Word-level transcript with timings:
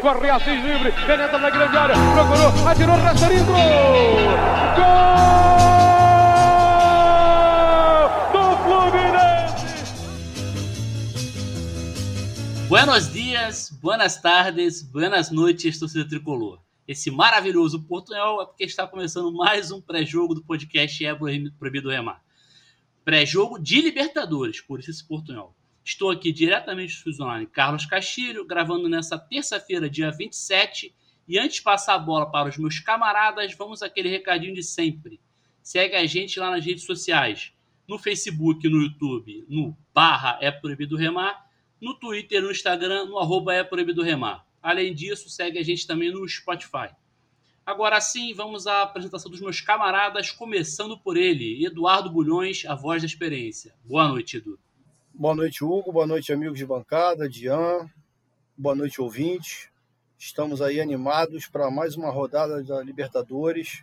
corre 0.00 0.30
Assis 0.30 0.62
livre, 0.62 0.92
penetra 1.06 1.38
na 1.38 1.50
grande 1.50 1.76
área, 1.76 1.94
procurou, 2.14 2.68
atirou, 2.68 2.96
rastreou, 2.96 3.44
Gol! 3.44 3.58
Fluminense! 8.64 9.88
Buenos 12.68 13.12
dias, 13.12 13.70
buenas 13.82 14.20
tardes, 14.20 14.82
buenas 14.82 15.30
noites, 15.30 15.78
torcida 15.78 16.08
tricolor. 16.08 16.60
Esse 16.86 17.10
maravilhoso 17.10 17.82
portunhol 17.82 18.40
é 18.42 18.46
porque 18.46 18.64
está 18.64 18.86
começando 18.86 19.32
mais 19.32 19.70
um 19.70 19.80
pré-jogo 19.80 20.34
do 20.34 20.44
podcast 20.44 21.04
É 21.04 21.14
Proibido 21.58 21.90
Remar. 21.90 22.22
Pré-jogo 23.04 23.58
de 23.58 23.80
Libertadores, 23.80 24.60
por 24.60 24.80
isso 24.80 24.90
esse 24.90 25.06
portunhol. 25.06 25.57
Estou 25.88 26.10
aqui 26.10 26.30
diretamente 26.30 26.94
do 26.94 27.00
Suíço 27.00 27.24
Online, 27.24 27.46
Carlos 27.46 27.86
Castilho, 27.86 28.44
gravando 28.44 28.90
nessa 28.90 29.18
terça-feira, 29.18 29.88
dia 29.88 30.10
27. 30.10 30.94
E 31.26 31.38
antes 31.38 31.56
de 31.56 31.62
passar 31.62 31.94
a 31.94 31.98
bola 31.98 32.30
para 32.30 32.50
os 32.50 32.58
meus 32.58 32.78
camaradas, 32.78 33.54
vamos 33.54 33.82
aquele 33.82 34.10
recadinho 34.10 34.52
de 34.52 34.62
sempre. 34.62 35.18
Segue 35.62 35.96
a 35.96 36.04
gente 36.04 36.38
lá 36.38 36.50
nas 36.50 36.62
redes 36.62 36.84
sociais, 36.84 37.54
no 37.88 37.98
Facebook, 37.98 38.68
no 38.68 38.82
YouTube, 38.82 39.46
no 39.48 39.74
barra 39.94 40.36
É 40.42 40.50
Proibido 40.50 40.94
Remar, 40.94 41.48
no 41.80 41.94
Twitter, 41.94 42.42
no 42.42 42.50
Instagram, 42.50 43.06
no 43.06 43.18
arroba 43.18 43.54
É 43.54 43.64
Proibido 43.64 44.02
Remar. 44.02 44.44
Além 44.62 44.94
disso, 44.94 45.30
segue 45.30 45.58
a 45.58 45.64
gente 45.64 45.86
também 45.86 46.12
no 46.12 46.28
Spotify. 46.28 46.90
Agora 47.64 47.98
sim, 47.98 48.34
vamos 48.34 48.66
à 48.66 48.82
apresentação 48.82 49.30
dos 49.30 49.40
meus 49.40 49.62
camaradas, 49.62 50.30
começando 50.30 50.98
por 50.98 51.16
ele, 51.16 51.64
Eduardo 51.64 52.10
Bulhões, 52.10 52.66
a 52.66 52.74
voz 52.74 53.00
da 53.00 53.06
experiência. 53.06 53.74
Boa 53.86 54.06
noite, 54.06 54.36
Edu. 54.36 54.58
Boa 55.20 55.34
noite, 55.34 55.64
Hugo. 55.64 55.90
Boa 55.90 56.06
noite, 56.06 56.32
amigos 56.32 56.56
de 56.56 56.64
bancada, 56.64 57.28
Dian. 57.28 57.90
Boa 58.56 58.76
noite, 58.76 59.00
ouvintes. 59.00 59.68
Estamos 60.16 60.62
aí 60.62 60.80
animados 60.80 61.48
para 61.48 61.68
mais 61.72 61.96
uma 61.96 62.08
rodada 62.08 62.62
da 62.62 62.80
Libertadores. 62.84 63.82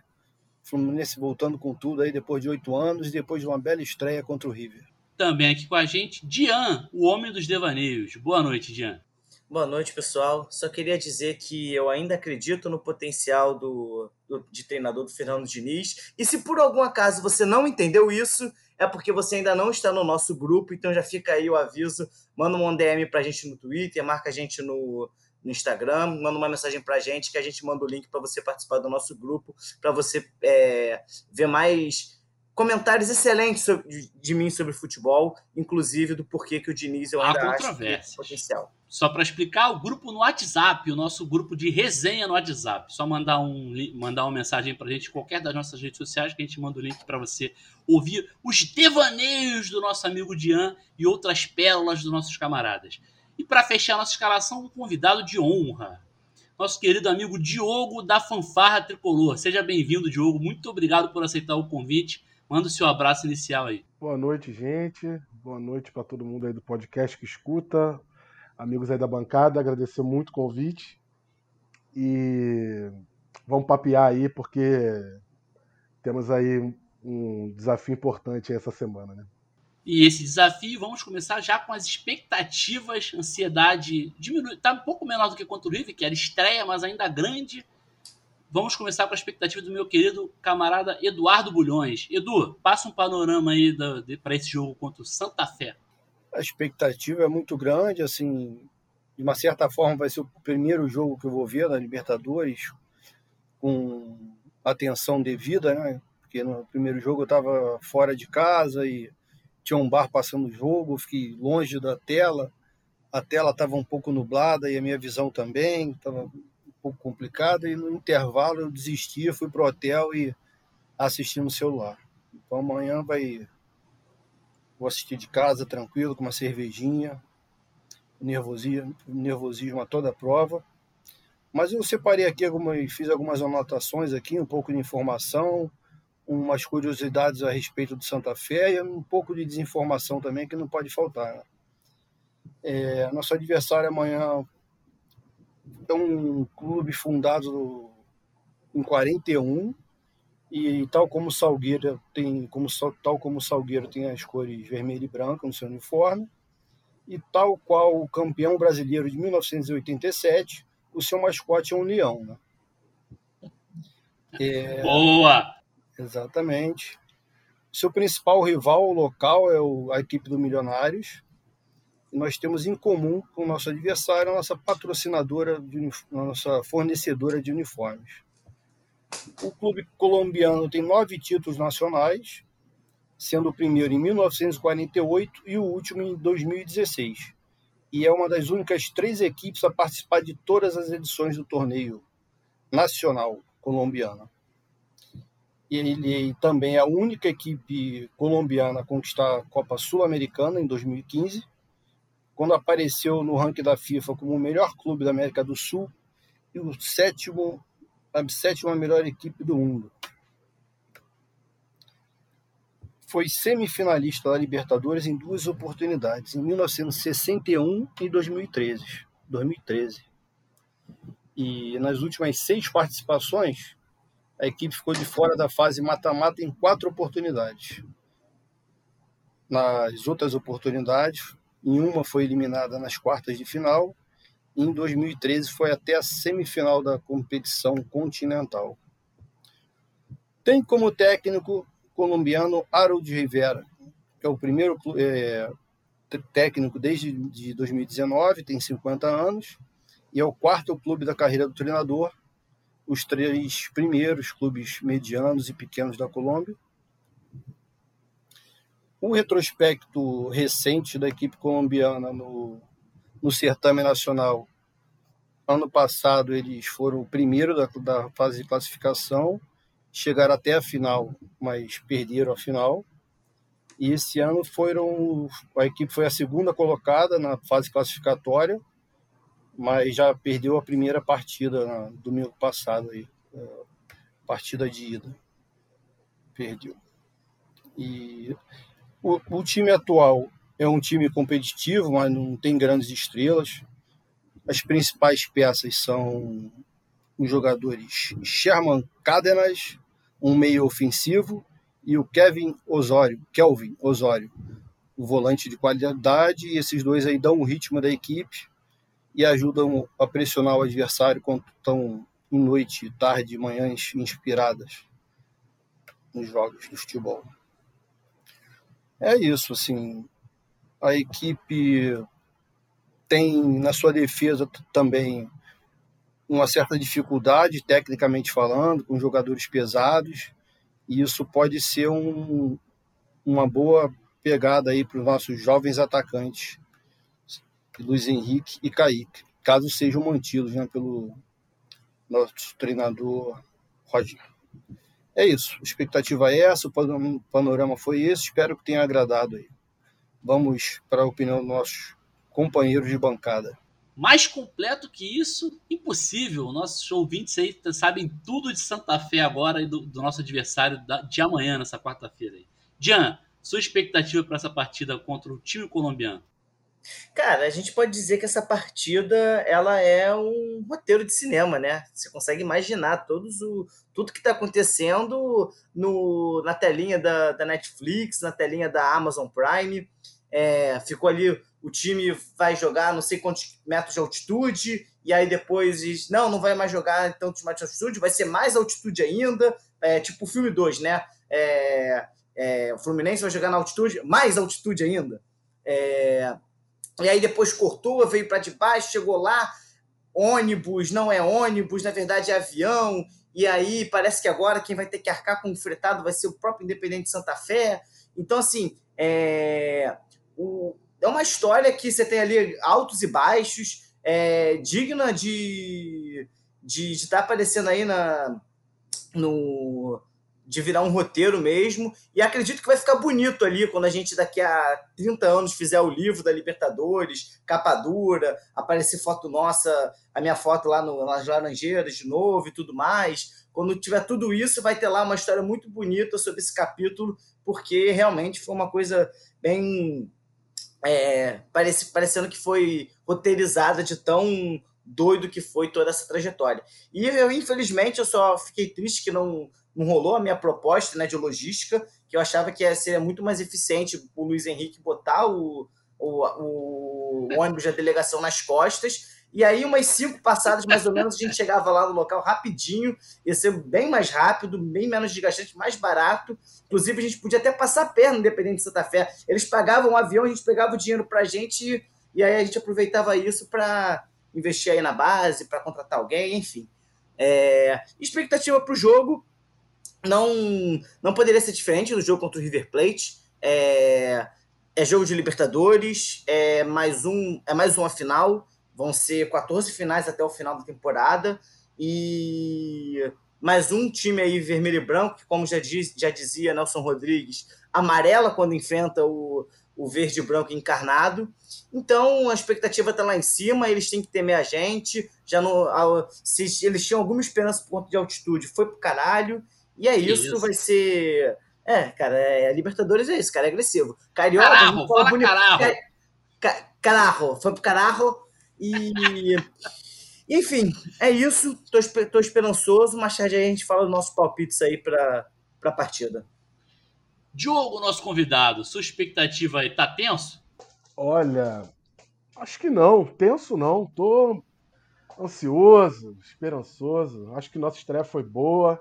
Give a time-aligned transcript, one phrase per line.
[0.62, 4.22] Fluminense voltando com tudo aí depois de oito anos e depois de uma bela estreia
[4.22, 4.82] contra o River.
[5.14, 8.16] Também aqui com a gente, Dian, o homem dos devaneios.
[8.16, 8.98] Boa noite, Dian.
[9.46, 10.48] Boa noite, pessoal.
[10.50, 15.46] Só queria dizer que eu ainda acredito no potencial do, do, de treinador do Fernando
[15.46, 16.14] Diniz.
[16.16, 19.92] E se por algum acaso você não entendeu isso, é porque você ainda não está
[19.92, 22.08] no nosso grupo, então já fica aí o aviso.
[22.36, 25.10] Manda um DM para a gente no Twitter, marca a gente no,
[25.42, 28.20] no Instagram, manda uma mensagem para a gente que a gente manda o link para
[28.20, 31.02] você participar do nosso grupo, para você é,
[31.32, 32.20] ver mais
[32.54, 37.20] comentários excelentes sobre, de, de, mim sobre futebol, inclusive do porquê que o Diniz eu
[37.20, 37.76] ainda acho
[38.16, 38.74] potencial.
[38.88, 42.94] Só para explicar, o grupo no WhatsApp, o nosso grupo de resenha no WhatsApp.
[42.94, 46.42] Só mandar, um, mandar uma mensagem para a gente qualquer das nossas redes sociais que
[46.42, 47.52] a gente manda o link para você
[47.86, 53.00] ouvir os devaneios do nosso amigo Dian e outras pérolas dos nossos camaradas.
[53.36, 56.00] E para fechar nossa escalação, um convidado de honra.
[56.58, 59.36] Nosso querido amigo Diogo da Fanfarra Tricolor.
[59.36, 60.38] Seja bem-vindo, Diogo.
[60.38, 63.84] Muito obrigado por aceitar o convite Manda o seu abraço inicial aí.
[64.00, 65.20] Boa noite, gente.
[65.42, 68.00] Boa noite para todo mundo aí do podcast que escuta.
[68.58, 71.00] Amigos aí da bancada, agradecer muito o convite.
[71.94, 72.90] E
[73.46, 74.60] vamos papear aí, porque
[76.02, 76.74] temos aí
[77.04, 79.26] um desafio importante essa semana, né?
[79.84, 85.28] E esse desafio, vamos começar já com as expectativas, ansiedade diminui, tá um pouco menor
[85.28, 87.64] do que contra o River, que era estreia, mas ainda grande
[88.50, 92.06] Vamos começar com a expectativa do meu querido camarada Eduardo Bulhões.
[92.10, 93.76] Edu, passa um panorama aí
[94.22, 95.76] para esse jogo contra o Santa Fé.
[96.36, 98.60] A expectativa é muito grande, assim,
[99.16, 102.72] de uma certa forma vai ser o primeiro jogo que eu vou ver na Libertadores
[103.58, 104.18] com
[104.62, 106.02] atenção devida, né?
[106.20, 109.10] Porque no primeiro jogo eu estava fora de casa e
[109.64, 112.52] tinha um bar passando o jogo, fiquei longe da tela,
[113.10, 116.30] a tela estava um pouco nublada e a minha visão também, estava
[116.82, 120.36] pouco complicada e no intervalo eu desisti, fui pro hotel e
[120.98, 121.98] assisti no celular.
[122.34, 123.48] Então amanhã vai
[124.78, 127.22] vou assistir de casa tranquilo com uma cervejinha,
[128.20, 130.64] nervosismo, nervosismo a toda prova.
[131.52, 135.70] Mas eu separei aqui algumas, fiz algumas anotações aqui, um pouco de informação,
[136.26, 140.68] umas curiosidades a respeito do Santa Fé e um pouco de desinformação também que não
[140.68, 141.34] pode faltar.
[141.34, 141.42] Né?
[142.62, 144.44] É, nosso adversário amanhã
[145.88, 147.90] é um clube fundado
[148.74, 149.72] em 41
[150.50, 152.68] e tal como Salgueiro tem como
[153.02, 156.28] tal como Salgueiro tem as cores vermelho e branco no seu uniforme
[157.06, 160.64] e tal qual o campeão brasileiro de 1987
[160.94, 163.50] o seu mascote é um leão né?
[164.40, 165.54] é, boa
[165.98, 166.98] exatamente
[167.72, 171.24] seu principal rival local é o, a equipe do Milionários
[172.12, 177.42] nós temos em comum com o nosso adversário, a nossa patrocinadora, de, a nossa fornecedora
[177.42, 178.25] de uniformes.
[179.42, 182.42] O clube colombiano tem nove títulos nacionais,
[183.18, 187.34] sendo o primeiro em 1948 e o último em 2016.
[187.92, 192.02] E é uma das únicas três equipes a participar de todas as edições do torneio
[192.70, 194.28] nacional colombiano.
[195.70, 201.42] E ele também é a única equipe colombiana a conquistar a Copa Sul-Americana em 2015
[202.36, 205.90] quando apareceu no ranking da FIFA como o melhor clube da América do Sul
[206.54, 207.64] e o sétimo,
[208.16, 209.92] a sétima melhor equipe do mundo.
[213.06, 219.06] Foi semifinalista da Libertadores em duas oportunidades, em 1961 e 2013.
[219.28, 220.02] 2013.
[221.36, 223.76] E nas últimas seis participações,
[224.40, 227.84] a equipe ficou de fora da fase mata-mata em quatro oportunidades.
[229.48, 233.94] Nas outras oportunidades, em uma foi eliminada nas quartas de final
[234.56, 238.78] em 2013 foi até a semifinal da competição continental.
[240.42, 243.64] Tem como técnico colombiano Harold Rivera,
[244.18, 245.50] que é o primeiro é,
[246.32, 249.58] técnico desde de 2019, tem 50 anos,
[250.12, 252.12] e é o quarto clube da carreira do treinador,
[252.86, 256.54] os três primeiros clubes medianos e pequenos da Colômbia.
[259.00, 262.60] O retrospecto recente da equipe colombiana no,
[263.22, 264.48] no certame nacional,
[265.46, 269.40] ano passado eles foram o primeiro da, da fase de classificação,
[269.92, 272.84] chegaram até a final, mas perderam a final.
[273.78, 278.60] E esse ano foram a equipe foi a segunda colocada na fase classificatória,
[279.56, 283.48] mas já perdeu a primeira partida no domingo passado aí, é,
[284.26, 285.16] partida de ida.
[286.34, 286.76] Perdeu.
[287.76, 288.34] E
[289.02, 293.62] o, o time atual é um time competitivo, mas não tem grandes estrelas.
[294.48, 296.50] As principais peças são
[297.18, 299.78] os jogadores Sherman Cárdenas,
[300.20, 301.44] um meio ofensivo,
[301.84, 304.30] e o Kevin Osório, Kelvin Osório,
[304.96, 308.48] o volante de qualidade, e esses dois aí dão o ritmo da equipe
[309.14, 314.84] e ajudam a pressionar o adversário quando estão em noite, tarde, manhãs inspiradas
[316.12, 317.24] nos jogos do futebol.
[318.98, 320.04] É isso, assim,
[320.80, 322.04] a equipe
[323.08, 325.30] tem na sua defesa também
[326.28, 330.32] uma certa dificuldade, tecnicamente falando, com jogadores pesados,
[330.88, 332.58] e isso pode ser um,
[333.24, 333.92] uma boa
[334.22, 336.58] pegada aí para os nossos jovens atacantes,
[337.78, 341.12] Luiz Henrique e Kaique, caso sejam mantidos né, pelo
[342.08, 343.40] nosso treinador
[343.84, 344.20] Roger.
[345.14, 349.48] É isso, a expectativa é essa, o panorama foi esse, espero que tenha agradado aí.
[350.26, 351.94] Vamos para a opinião dos nossos
[352.30, 353.56] companheiros de bancada.
[353.94, 356.50] Mais completo que isso, impossível.
[356.52, 361.22] Nossos ouvintes aí sabem tudo de Santa Fé agora e do, do nosso adversário de
[361.22, 362.36] amanhã, nessa quarta-feira.
[362.76, 366.24] Jean, sua expectativa para essa partida contra o time colombiano?
[367.14, 371.84] Cara, a gente pode dizer que essa partida ela é um roteiro de cinema, né?
[371.94, 378.20] Você consegue imaginar todos o, tudo que está acontecendo no, na telinha da, da Netflix,
[378.20, 379.88] na telinha da Amazon Prime.
[380.38, 385.26] É, ficou ali o time vai jogar não sei quantos metros de altitude, e aí
[385.26, 389.02] depois diz, não, não vai mais jogar tantos metros de altitude, vai ser mais altitude
[389.02, 391.04] ainda, é, tipo o filme 2, né?
[391.30, 392.06] É,
[392.36, 395.20] é, o Fluminense vai jogar na altitude, mais altitude ainda.
[395.64, 396.36] É,
[397.00, 399.50] e aí depois cortou, veio para debaixo, chegou lá,
[400.14, 403.04] ônibus, não é ônibus, na verdade é avião,
[403.34, 406.28] e aí parece que agora quem vai ter que arcar com o fretado vai ser
[406.28, 407.82] o próprio Independente Santa Fé.
[408.16, 409.96] Então, assim, é,
[410.36, 416.28] o, é uma história que você tem ali altos e baixos, é, digna de
[416.66, 418.40] de estar tá aparecendo aí na,
[419.14, 420.02] no,
[420.44, 421.92] de virar um roteiro mesmo.
[422.12, 425.80] E acredito que vai ficar bonito ali quando a gente, daqui a 30 anos, fizer
[425.80, 431.24] o livro da Libertadores, capa dura, aparecer foto nossa, a minha foto lá no, nas
[431.24, 433.46] Laranjeiras de novo e tudo mais.
[433.52, 437.92] Quando tiver tudo isso, vai ter lá uma história muito bonita sobre esse capítulo, porque
[437.92, 439.08] realmente foi uma coisa
[439.40, 440.10] bem
[440.84, 446.62] é, parece, parecendo que foi roteirizada de tão doido que foi toda essa trajetória.
[446.92, 451.06] E eu, infelizmente, eu só fiquei triste que não, não rolou a minha proposta né,
[451.06, 455.26] de logística, que eu achava que ia ser muito mais eficiente o Luiz Henrique botar
[455.26, 460.94] o, o, o ônibus da delegação nas costas e aí, umas cinco passadas, mais ou
[460.94, 465.12] menos, a gente chegava lá no local rapidinho, ia ser bem mais rápido, bem menos
[465.12, 466.38] desgastante, mais barato.
[466.64, 469.06] Inclusive, a gente podia até passar a perna, independente de Santa Fé.
[469.28, 472.44] Eles pagavam um avião, a gente pegava o dinheiro para a gente, e aí a
[472.46, 476.66] gente aproveitava isso para investir aí na base, para contratar alguém, enfim.
[477.18, 477.82] É...
[478.00, 479.22] Expectativa para o jogo
[480.02, 480.30] não,
[481.02, 483.18] não poderia ser diferente do jogo contra o River Plate.
[483.42, 484.28] É,
[484.74, 488.48] é jogo de Libertadores, é mais um, é mais uma final.
[488.76, 491.40] Vão ser 14 finais até o final da temporada
[491.78, 496.80] e mais um time aí vermelho e branco, que como já, diz, já dizia Nelson
[496.80, 501.32] Rodrigues, amarela quando enfrenta o, o verde e branco encarnado.
[501.72, 505.10] Então a expectativa está lá em cima, eles têm que temer a gente.
[505.24, 505.68] Já no,
[506.10, 509.42] se eles tinham alguma esperança por conta de altitude, foi pro caralho.
[509.76, 510.38] E é isso, isso.
[510.38, 511.36] vai ser.
[511.64, 513.96] É, cara, é, Libertadores é isso, cara, é agressivo.
[514.14, 515.28] Carioca, cararro, fala bonito.
[515.28, 515.76] cararro.
[516.80, 518.25] Cararro, foi pro cararro.
[518.58, 519.36] E.
[520.28, 521.56] Enfim, é isso.
[521.70, 521.78] Tô,
[522.10, 522.96] tô esperançoso.
[522.96, 525.26] Mais tarde a gente fala dos nossos palpites aí para
[525.62, 526.26] a partida.
[527.32, 530.42] Diogo, nosso convidado, sua expectativa aí tá tenso?
[530.96, 531.70] Olha,
[532.34, 533.84] acho que não, tenso não.
[533.84, 534.42] Tô
[535.18, 537.34] Ansioso, esperançoso.
[537.34, 538.74] Acho que nossa estreia foi boa.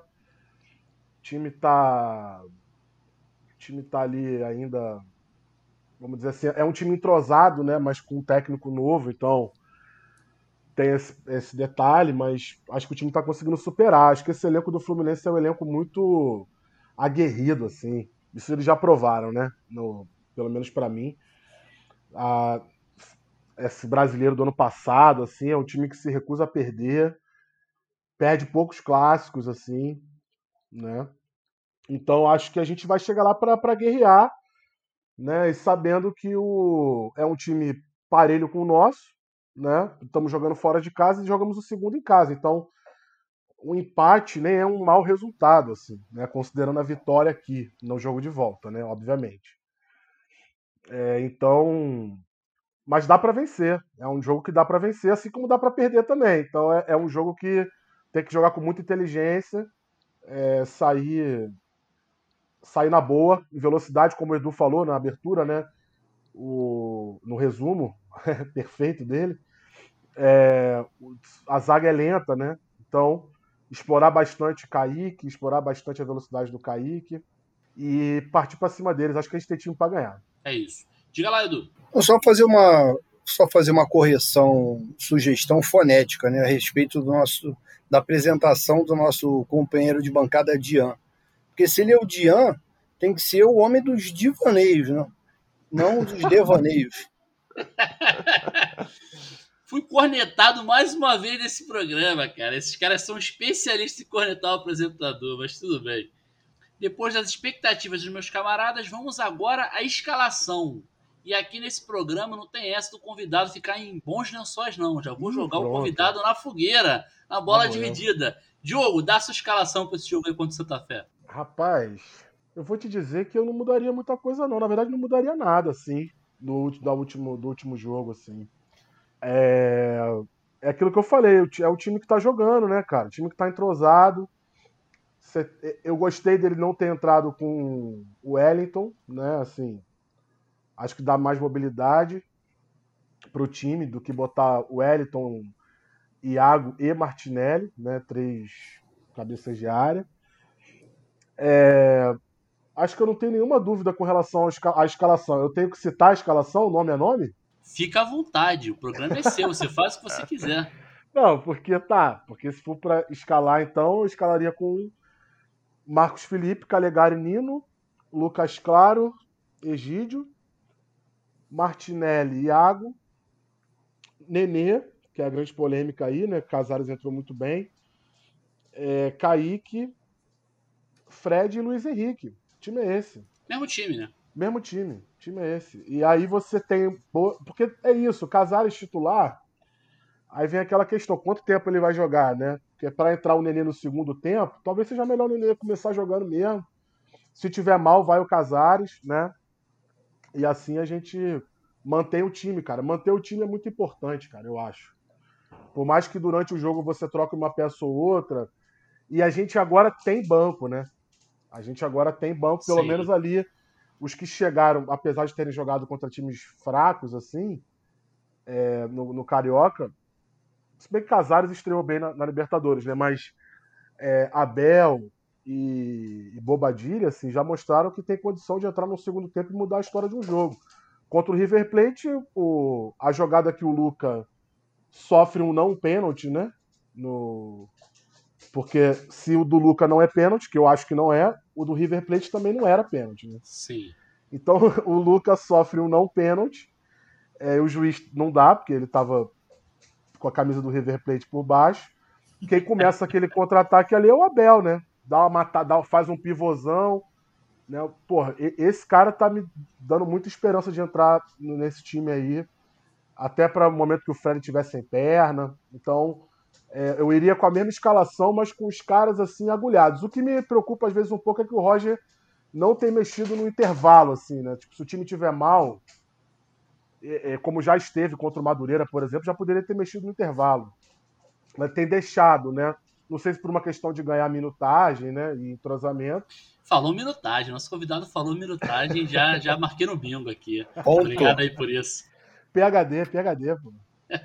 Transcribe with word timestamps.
O 1.19 1.21
time 1.21 1.49
tá. 1.49 2.41
O 2.43 3.57
time 3.57 3.81
tá 3.81 4.01
ali 4.01 4.43
ainda. 4.43 5.01
Vamos 5.97 6.17
dizer 6.17 6.29
assim, 6.29 6.47
é 6.47 6.63
um 6.63 6.73
time 6.73 6.93
entrosado, 6.93 7.63
né? 7.63 7.77
Mas 7.77 8.01
com 8.01 8.17
um 8.17 8.21
técnico 8.21 8.69
novo, 8.69 9.09
então 9.09 9.51
tem 10.75 10.91
esse, 10.91 11.15
esse 11.27 11.55
detalhe, 11.55 12.11
mas 12.11 12.61
acho 12.69 12.87
que 12.87 12.93
o 12.93 12.95
time 12.95 13.09
está 13.09 13.23
conseguindo 13.23 13.57
superar. 13.57 14.11
Acho 14.11 14.25
que 14.25 14.31
esse 14.31 14.45
elenco 14.45 14.71
do 14.71 14.79
Fluminense 14.79 15.27
é 15.27 15.31
um 15.31 15.37
elenco 15.37 15.65
muito 15.65 16.47
aguerrido, 16.97 17.65
assim. 17.65 18.09
Isso 18.33 18.51
eles 18.51 18.65
já 18.65 18.75
provaram, 18.75 19.31
né? 19.31 19.51
No, 19.69 20.07
pelo 20.35 20.49
menos 20.49 20.69
para 20.69 20.89
mim. 20.89 21.15
A, 22.13 22.61
esse 23.57 23.87
brasileiro 23.87 24.35
do 24.35 24.43
ano 24.43 24.53
passado, 24.53 25.23
assim, 25.23 25.49
é 25.49 25.57
um 25.57 25.63
time 25.63 25.87
que 25.87 25.95
se 25.95 26.11
recusa 26.11 26.43
a 26.43 26.47
perder, 26.47 27.17
perde 28.17 28.45
poucos 28.45 28.81
clássicos, 28.81 29.47
assim, 29.47 30.01
né? 30.69 31.07
Então 31.87 32.29
acho 32.29 32.51
que 32.51 32.59
a 32.59 32.63
gente 32.63 32.85
vai 32.85 32.99
chegar 32.99 33.23
lá 33.23 33.33
para 33.33 33.75
guerrear, 33.75 34.29
né? 35.17 35.49
E 35.49 35.53
sabendo 35.53 36.13
que 36.13 36.35
o 36.35 37.13
é 37.17 37.25
um 37.25 37.35
time 37.35 37.81
parelho 38.09 38.49
com 38.49 38.61
o 38.61 38.65
nosso, 38.65 39.15
né? 39.55 39.91
Estamos 40.01 40.31
jogando 40.31 40.55
fora 40.55 40.81
de 40.81 40.91
casa 40.91 41.23
e 41.23 41.27
jogamos 41.27 41.57
o 41.57 41.61
segundo 41.61 41.95
em 41.95 42.01
casa. 42.01 42.33
Então, 42.33 42.67
o 43.57 43.73
empate 43.75 44.39
nem 44.39 44.55
é 44.55 44.65
um 44.65 44.83
mau 44.83 45.01
resultado, 45.01 45.71
assim, 45.71 45.99
né? 46.11 46.27
Considerando 46.27 46.79
a 46.79 46.83
vitória 46.83 47.31
aqui 47.31 47.71
no 47.81 47.97
jogo 47.97 48.21
de 48.21 48.29
volta, 48.29 48.69
né? 48.69 48.83
Obviamente. 48.83 49.57
É, 50.89 51.19
então, 51.21 52.17
mas 52.85 53.07
dá 53.07 53.17
para 53.17 53.31
vencer. 53.31 53.83
É 53.97 54.07
um 54.07 54.21
jogo 54.21 54.43
que 54.43 54.51
dá 54.51 54.63
para 54.63 54.77
vencer, 54.77 55.11
assim 55.11 55.31
como 55.31 55.47
dá 55.47 55.57
para 55.57 55.71
perder 55.71 56.03
também. 56.03 56.41
Então, 56.41 56.71
é, 56.71 56.85
é, 56.89 56.97
um 56.97 57.07
jogo 57.07 57.33
que 57.33 57.67
tem 58.11 58.23
que 58.23 58.33
jogar 58.33 58.51
com 58.51 58.61
muita 58.61 58.81
inteligência, 58.81 59.65
é, 60.23 60.63
sair 60.65 61.51
sair 62.61 62.89
na 62.89 62.99
boa, 62.99 63.45
em 63.53 63.59
velocidade, 63.59 64.15
como 64.15 64.33
o 64.33 64.35
Edu 64.35 64.51
falou 64.51 64.85
na 64.85 64.95
abertura, 64.95 65.45
né? 65.45 65.67
O, 66.33 67.19
no 67.23 67.35
resumo 67.35 67.95
perfeito 68.53 69.05
dele. 69.05 69.37
É, 70.17 70.83
a 71.47 71.59
zaga 71.59 71.89
é 71.89 71.91
lenta, 71.91 72.35
né? 72.35 72.57
Então, 72.87 73.29
explorar 73.69 74.11
bastante 74.11 74.67
Kaique, 74.67 75.27
explorar 75.27 75.61
bastante 75.61 76.01
a 76.01 76.05
velocidade 76.05 76.51
do 76.51 76.59
Kaique 76.59 77.21
e 77.75 78.23
partir 78.31 78.57
para 78.57 78.69
cima 78.69 78.93
deles. 78.93 79.17
Acho 79.17 79.29
que 79.29 79.35
a 79.35 79.39
gente 79.39 79.47
tem 79.47 79.57
time 79.57 79.75
para 79.75 79.91
ganhar. 79.91 80.21
É 80.43 80.53
isso. 80.53 80.85
Diga 81.11 81.29
lá, 81.29 81.45
Edu. 81.45 81.69
Vou 81.93 82.03
só 82.03 82.19
fazer 82.23 82.43
uma 82.43 82.95
só 83.27 83.49
fazer 83.49 83.71
uma 83.71 83.87
correção, 83.87 84.83
sugestão 84.99 85.61
fonética, 85.61 86.29
né, 86.29 86.41
a 86.41 86.47
respeito 86.47 86.99
do 86.99 87.07
nosso 87.07 87.57
da 87.89 87.97
apresentação 87.97 88.83
do 88.83 88.95
nosso 88.95 89.45
companheiro 89.45 90.01
de 90.01 90.11
bancada 90.11 90.57
Dian. 90.57 90.95
Porque 91.49 91.67
se 91.67 91.81
ele 91.81 91.91
é 91.91 91.97
o 91.97 92.05
Dian, 92.05 92.55
tem 92.99 93.13
que 93.13 93.21
ser 93.21 93.43
o 93.43 93.55
homem 93.55 93.81
dos 93.81 94.13
divaneios, 94.13 94.89
não, 94.89 95.11
não 95.71 96.03
dos 96.03 96.21
devaneios. 96.29 97.07
Fui 99.65 99.81
cornetado 99.81 100.63
mais 100.63 100.93
uma 100.93 101.17
vez 101.17 101.39
nesse 101.39 101.67
programa, 101.67 102.29
cara. 102.29 102.55
Esses 102.55 102.75
caras 102.75 103.01
são 103.01 103.17
especialistas 103.17 104.05
em 104.05 104.09
cornetar 104.09 104.51
o 104.51 104.55
apresentador, 104.55 105.39
mas 105.39 105.59
tudo 105.59 105.83
bem. 105.83 106.11
Depois 106.79 107.13
das 107.13 107.29
expectativas 107.29 108.03
dos 108.03 108.11
meus 108.11 108.29
camaradas, 108.29 108.87
vamos 108.87 109.19
agora 109.19 109.69
à 109.73 109.81
escalação. 109.81 110.83
E 111.23 111.33
aqui 111.33 111.59
nesse 111.59 111.83
programa 111.83 112.37
não 112.37 112.45
tem 112.45 112.71
essa 112.71 112.91
do 112.91 112.99
convidado 112.99 113.51
ficar 113.51 113.79
em 113.79 113.99
bons 114.05 114.31
lençóis, 114.31 114.77
não. 114.77 115.01
Já 115.01 115.13
vou 115.13 115.31
jogar 115.31 115.57
Pronto. 115.57 115.69
o 115.69 115.77
convidado 115.77 116.21
na 116.21 116.35
fogueira, 116.35 117.03
na 117.27 117.41
bola 117.41 117.67
dividida. 117.67 118.37
Diogo, 118.61 119.01
dá 119.01 119.19
sua 119.19 119.31
escalação 119.31 119.87
para 119.87 119.95
esse 119.95 120.07
jogo 120.07 120.27
aí 120.27 120.35
contra 120.35 120.53
o 120.53 120.55
Santa 120.55 120.79
Fé. 120.79 121.07
Rapaz, 121.27 122.23
eu 122.55 122.63
vou 122.63 122.77
te 122.77 122.87
dizer 122.87 123.29
que 123.29 123.37
eu 123.37 123.45
não 123.45 123.53
mudaria 123.53 123.91
muita 123.91 124.15
coisa, 124.15 124.47
não. 124.47 124.59
Na 124.59 124.67
verdade, 124.67 124.91
não 124.91 124.97
mudaria 124.99 125.35
nada, 125.35 125.71
assim, 125.71 126.11
do, 126.45 126.69
do, 126.69 126.91
último, 126.91 127.35
do 127.35 127.47
último 127.47 127.75
jogo, 127.75 128.11
assim. 128.11 128.47
É, 129.19 129.99
é 130.61 130.69
aquilo 130.69 130.91
que 130.91 130.99
eu 130.99 131.03
falei, 131.03 131.37
é 131.59 131.67
o 131.67 131.75
time 131.75 131.99
que 131.99 132.07
tá 132.07 132.19
jogando, 132.19 132.67
né, 132.67 132.83
cara? 132.83 133.07
O 133.07 133.09
time 133.09 133.29
que 133.29 133.35
tá 133.35 133.49
entrosado. 133.49 134.29
Eu 135.83 135.97
gostei 135.97 136.37
dele 136.37 136.55
não 136.55 136.73
ter 136.73 136.93
entrado 136.93 137.33
com 137.33 138.05
o 138.23 138.33
Wellington, 138.33 138.93
né? 139.07 139.37
Assim, 139.41 139.81
acho 140.77 140.95
que 140.95 141.01
dá 141.01 141.17
mais 141.17 141.39
mobilidade 141.39 142.23
pro 143.33 143.47
time 143.47 143.87
do 143.87 143.99
que 143.99 144.13
botar 144.13 144.61
o 144.71 144.77
Wellington, 144.77 145.43
Iago 146.21 146.75
e 146.79 146.93
Martinelli, 146.93 147.73
né? 147.75 147.99
Três 148.07 148.79
cabeças 149.15 149.57
de 149.57 149.67
área. 149.67 150.05
É, 151.37 152.15
acho 152.75 152.95
que 152.95 153.01
eu 153.01 153.07
não 153.07 153.15
tenho 153.15 153.31
nenhuma 153.31 153.59
dúvida 153.59 153.93
com 153.93 154.03
relação 154.03 154.47
à 154.75 154.85
escalação. 154.85 155.39
Eu 155.39 155.49
tenho 155.49 155.69
que 155.69 155.77
citar 155.77 156.09
a 156.09 156.13
escalação, 156.13 156.69
nome 156.69 156.91
a 156.91 156.97
nome? 156.97 157.33
Fica 157.63 158.01
à 158.01 158.03
vontade, 158.03 158.71
o 158.71 158.77
programa 158.77 159.17
é 159.17 159.23
seu, 159.23 159.47
você 159.47 159.67
faz 159.67 159.95
o 159.95 160.01
que 160.01 160.09
você 160.09 160.25
quiser. 160.27 160.71
Não, 161.13 161.39
porque 161.39 161.79
tá, 161.79 162.23
porque 162.27 162.51
se 162.51 162.61
for 162.61 162.75
para 162.75 163.05
escalar, 163.09 163.61
então 163.61 163.99
eu 163.99 164.05
escalaria 164.05 164.51
com 164.51 164.91
Marcos 165.87 166.25
Felipe, 166.25 166.65
Calegari 166.65 167.15
Nino, 167.15 167.63
Lucas 168.11 168.59
Claro, 168.59 169.13
Egídio, 169.63 170.27
Martinelli, 171.49 172.43
Iago, 172.43 172.93
Nenê, 174.27 174.81
que 175.13 175.21
é 175.21 175.25
a 175.25 175.29
grande 175.29 175.53
polêmica 175.53 176.05
aí, 176.05 176.27
né? 176.27 176.41
Casares 176.41 176.89
entrou 176.89 177.13
muito 177.13 177.33
bem. 177.33 177.71
É, 178.73 179.11
Kaique, 179.11 179.93
Fred 181.07 181.57
e 181.57 181.61
Luiz 181.61 181.85
Henrique. 181.85 182.35
Time 182.65 182.81
é 182.81 182.97
esse. 182.97 183.23
Mesmo 183.47 183.67
time, 183.67 183.95
né? 183.95 184.09
Mesmo 184.35 184.59
time. 184.59 185.03
Time 185.19 185.39
é 185.39 185.57
esse. 185.57 185.83
E 185.87 186.03
aí 186.03 186.25
você 186.25 186.59
tem. 186.59 186.99
Porque 187.11 187.71
é 187.83 187.91
isso, 187.91 188.27
Casares 188.27 188.73
titular. 188.73 189.39
Aí 190.27 190.47
vem 190.47 190.59
aquela 190.59 190.83
questão: 190.83 191.15
quanto 191.15 191.43
tempo 191.43 191.69
ele 191.69 191.79
vai 191.79 191.93
jogar, 191.93 192.35
né? 192.35 192.59
Porque 192.71 192.89
para 192.89 193.13
entrar 193.13 193.35
o 193.35 193.41
Nenê 193.43 193.63
no 193.63 193.71
segundo 193.71 194.15
tempo, 194.15 194.59
talvez 194.63 194.87
seja 194.87 195.05
melhor 195.05 195.29
o 195.29 195.37
Nenê 195.37 195.55
começar 195.55 195.93
jogando 195.93 196.25
mesmo. 196.27 196.65
Se 197.35 197.51
tiver 197.51 197.77
mal, 197.77 198.03
vai 198.03 198.19
o 198.19 198.25
Casares, 198.25 198.99
né? 199.03 199.31
E 200.33 200.43
assim 200.43 200.79
a 200.79 200.85
gente 200.85 201.19
mantém 201.83 202.23
o 202.23 202.31
time, 202.31 202.63
cara. 202.63 202.81
Manter 202.81 203.11
o 203.11 203.21
time 203.21 203.43
é 203.43 203.47
muito 203.47 203.69
importante, 203.69 204.27
cara, 204.27 204.47
eu 204.47 204.57
acho. 204.57 204.95
Por 205.71 205.85
mais 205.85 206.07
que 206.07 206.17
durante 206.17 206.51
o 206.51 206.57
jogo 206.57 206.81
você 206.81 207.07
troque 207.07 207.35
uma 207.35 207.53
peça 207.53 207.85
ou 207.85 207.93
outra. 207.93 208.49
E 209.07 209.21
a 209.21 209.29
gente 209.29 209.59
agora 209.59 209.91
tem 210.03 210.27
banco, 210.27 210.67
né? 210.67 210.89
A 211.55 211.61
gente 211.61 211.85
agora 211.85 212.11
tem 212.11 212.35
banco, 212.35 212.65
pelo 212.65 212.81
Sim. 212.81 212.87
menos 212.89 213.09
ali 213.09 213.45
os 213.97 214.13
que 214.13 214.25
chegaram, 214.25 214.85
apesar 214.89 215.25
de 215.25 215.33
terem 215.33 215.53
jogado 215.53 215.87
contra 215.87 216.09
times 216.09 216.41
fracos, 216.61 217.15
assim, 217.15 217.63
é, 218.45 218.85
no, 218.87 219.13
no, 219.13 219.23
Carioca, 219.23 219.89
se 220.77 220.91
bem 220.91 221.01
que 221.01 221.07
Casares 221.07 221.49
estreou 221.49 221.81
bem 221.81 221.97
na, 221.97 222.13
na 222.13 222.25
Libertadores, 222.25 222.83
né? 222.83 222.93
Mas 222.93 223.31
é, 223.97 224.29
Abel 224.33 225.09
e, 225.45 226.33
e 226.35 226.41
Bobadilha, 226.41 227.07
assim, 227.07 227.31
já 227.31 227.41
mostraram 227.41 227.89
que 227.89 228.03
tem 228.03 228.17
condição 228.17 228.59
de 228.59 228.65
entrar 228.65 228.85
no 228.85 228.97
segundo 228.97 229.29
tempo 229.29 229.53
e 229.53 229.55
mudar 229.55 229.77
a 229.77 229.81
história 229.81 230.09
de 230.09 230.15
um 230.15 230.21
jogo. 230.21 230.57
Contra 231.07 231.31
o 231.31 231.37
River 231.37 231.69
Plate, 231.69 232.09
o, 232.35 232.93
a 232.99 233.13
jogada 233.13 233.53
que 233.53 233.63
o 233.63 233.71
Luca 233.71 234.27
sofre 234.91 235.41
um 235.41 235.53
não 235.53 235.73
pênalti, 235.73 236.29
né? 236.29 236.51
No, 236.93 237.69
porque 238.55 238.93
se 239.09 239.35
o 239.35 239.43
do 239.43 239.57
Luca 239.57 239.85
não 239.85 240.01
é 240.01 240.07
pênalti, 240.07 240.49
que 240.49 240.57
eu 240.57 240.65
acho 240.65 240.87
que 240.87 240.95
não 240.95 241.11
é, 241.11 241.37
o 241.53 241.65
do 241.65 241.73
River 241.73 242.05
Plate 242.05 242.31
também 242.31 242.53
não 242.53 242.65
era 242.65 242.85
pênalti. 242.85 243.27
Né? 243.27 243.37
Sim. 243.43 243.89
Então 244.31 244.55
o 244.87 244.93
Luca 244.93 245.35
sofre 245.35 245.81
um 245.81 245.89
não 245.89 246.07
pênalti. 246.07 246.73
É, 247.37 247.59
o 247.59 247.67
juiz 247.67 248.01
não 248.13 248.31
dá, 248.31 248.55
porque 248.55 248.71
ele 248.71 248.85
estava 248.85 249.29
com 250.17 250.29
a 250.29 250.31
camisa 250.31 250.61
do 250.61 250.69
River 250.69 251.03
Plate 251.03 251.27
por 251.27 251.43
baixo. 251.43 251.85
Quem 252.47 252.63
começa 252.63 253.03
aquele 253.03 253.27
contra-ataque 253.27 253.93
ali 253.93 254.07
é 254.07 254.13
o 254.13 254.23
Abel, 254.23 254.61
né? 254.61 254.81
Dá 255.03 255.19
uma 255.19 255.31
matada, 255.31 255.83
faz 255.83 256.07
um 256.07 256.15
pivôzão. 256.15 257.03
Né? 257.67 257.85
Porra, 258.07 258.35
esse 258.39 258.87
cara 258.87 259.11
tá 259.11 259.29
me 259.29 259.45
dando 259.77 260.05
muita 260.05 260.29
esperança 260.29 260.71
de 260.71 260.79
entrar 260.79 261.21
nesse 261.37 261.83
time 261.83 262.09
aí. 262.09 262.47
Até 263.17 263.49
para 263.49 263.67
o 263.67 263.71
momento 263.73 264.05
que 264.05 264.11
o 264.11 264.15
Fred 264.15 264.39
tivesse 264.39 264.71
sem 264.71 264.81
perna. 264.81 265.59
Então, 265.73 266.25
é, 266.71 266.95
eu 266.99 267.11
iria 267.13 267.35
com 267.35 267.45
a 267.45 267.51
mesma 267.51 267.69
escalação, 267.69 268.33
mas 268.33 268.51
com 268.51 268.67
os 268.67 268.81
caras 268.81 269.19
assim 269.19 269.49
agulhados. 269.49 270.03
O 270.03 270.09
que 270.09 270.21
me 270.21 270.41
preocupa 270.41 270.87
às 270.87 270.93
vezes 270.93 271.11
um 271.11 271.17
pouco 271.17 271.41
é 271.41 271.45
que 271.45 271.53
o 271.53 271.61
Roger 271.61 271.99
não 272.53 272.73
tem 272.73 272.91
mexido 272.91 273.35
no 273.35 273.47
intervalo, 273.47 274.13
assim, 274.13 274.41
né? 274.41 274.55
Tipo, 274.55 274.75
se 274.75 274.81
o 274.81 274.85
time 274.85 275.03
tiver 275.03 275.31
mal, 275.31 275.81
é, 277.03 277.33
é, 277.33 277.37
como 277.37 277.61
já 277.61 277.75
esteve 277.75 278.15
contra 278.15 278.41
o 278.41 278.43
Madureira, 278.43 278.85
por 278.85 279.03
exemplo, 279.03 279.25
já 279.25 279.33
poderia 279.33 279.61
ter 279.61 279.75
mexido 279.75 280.05
no 280.05 280.11
intervalo. 280.11 280.71
Mas 281.57 281.73
tem 281.73 281.87
deixado, 281.87 282.51
né? 282.51 282.73
Não 283.09 283.17
sei 283.17 283.33
se 283.33 283.41
por 283.41 283.51
uma 283.51 283.61
questão 283.61 283.93
de 283.93 284.01
ganhar 284.01 284.29
minutagem, 284.29 285.11
né? 285.11 285.35
E 285.35 285.51
entrosamento. 285.51 286.25
Falou 286.63 286.93
minutagem, 286.93 287.53
nosso 287.53 287.69
convidado 287.69 288.05
falou 288.07 288.33
minutagem, 288.33 289.05
já, 289.05 289.37
já 289.37 289.57
marquei 289.57 289.85
no 289.85 289.95
bingo 289.95 290.29
aqui. 290.29 290.65
Ponto. 290.83 291.01
Obrigado 291.01 291.39
aí 291.39 291.53
por 291.53 291.69
isso. 291.69 292.03
PHD, 292.51 293.05
PHD, 293.05 293.55
pô. 293.61 293.73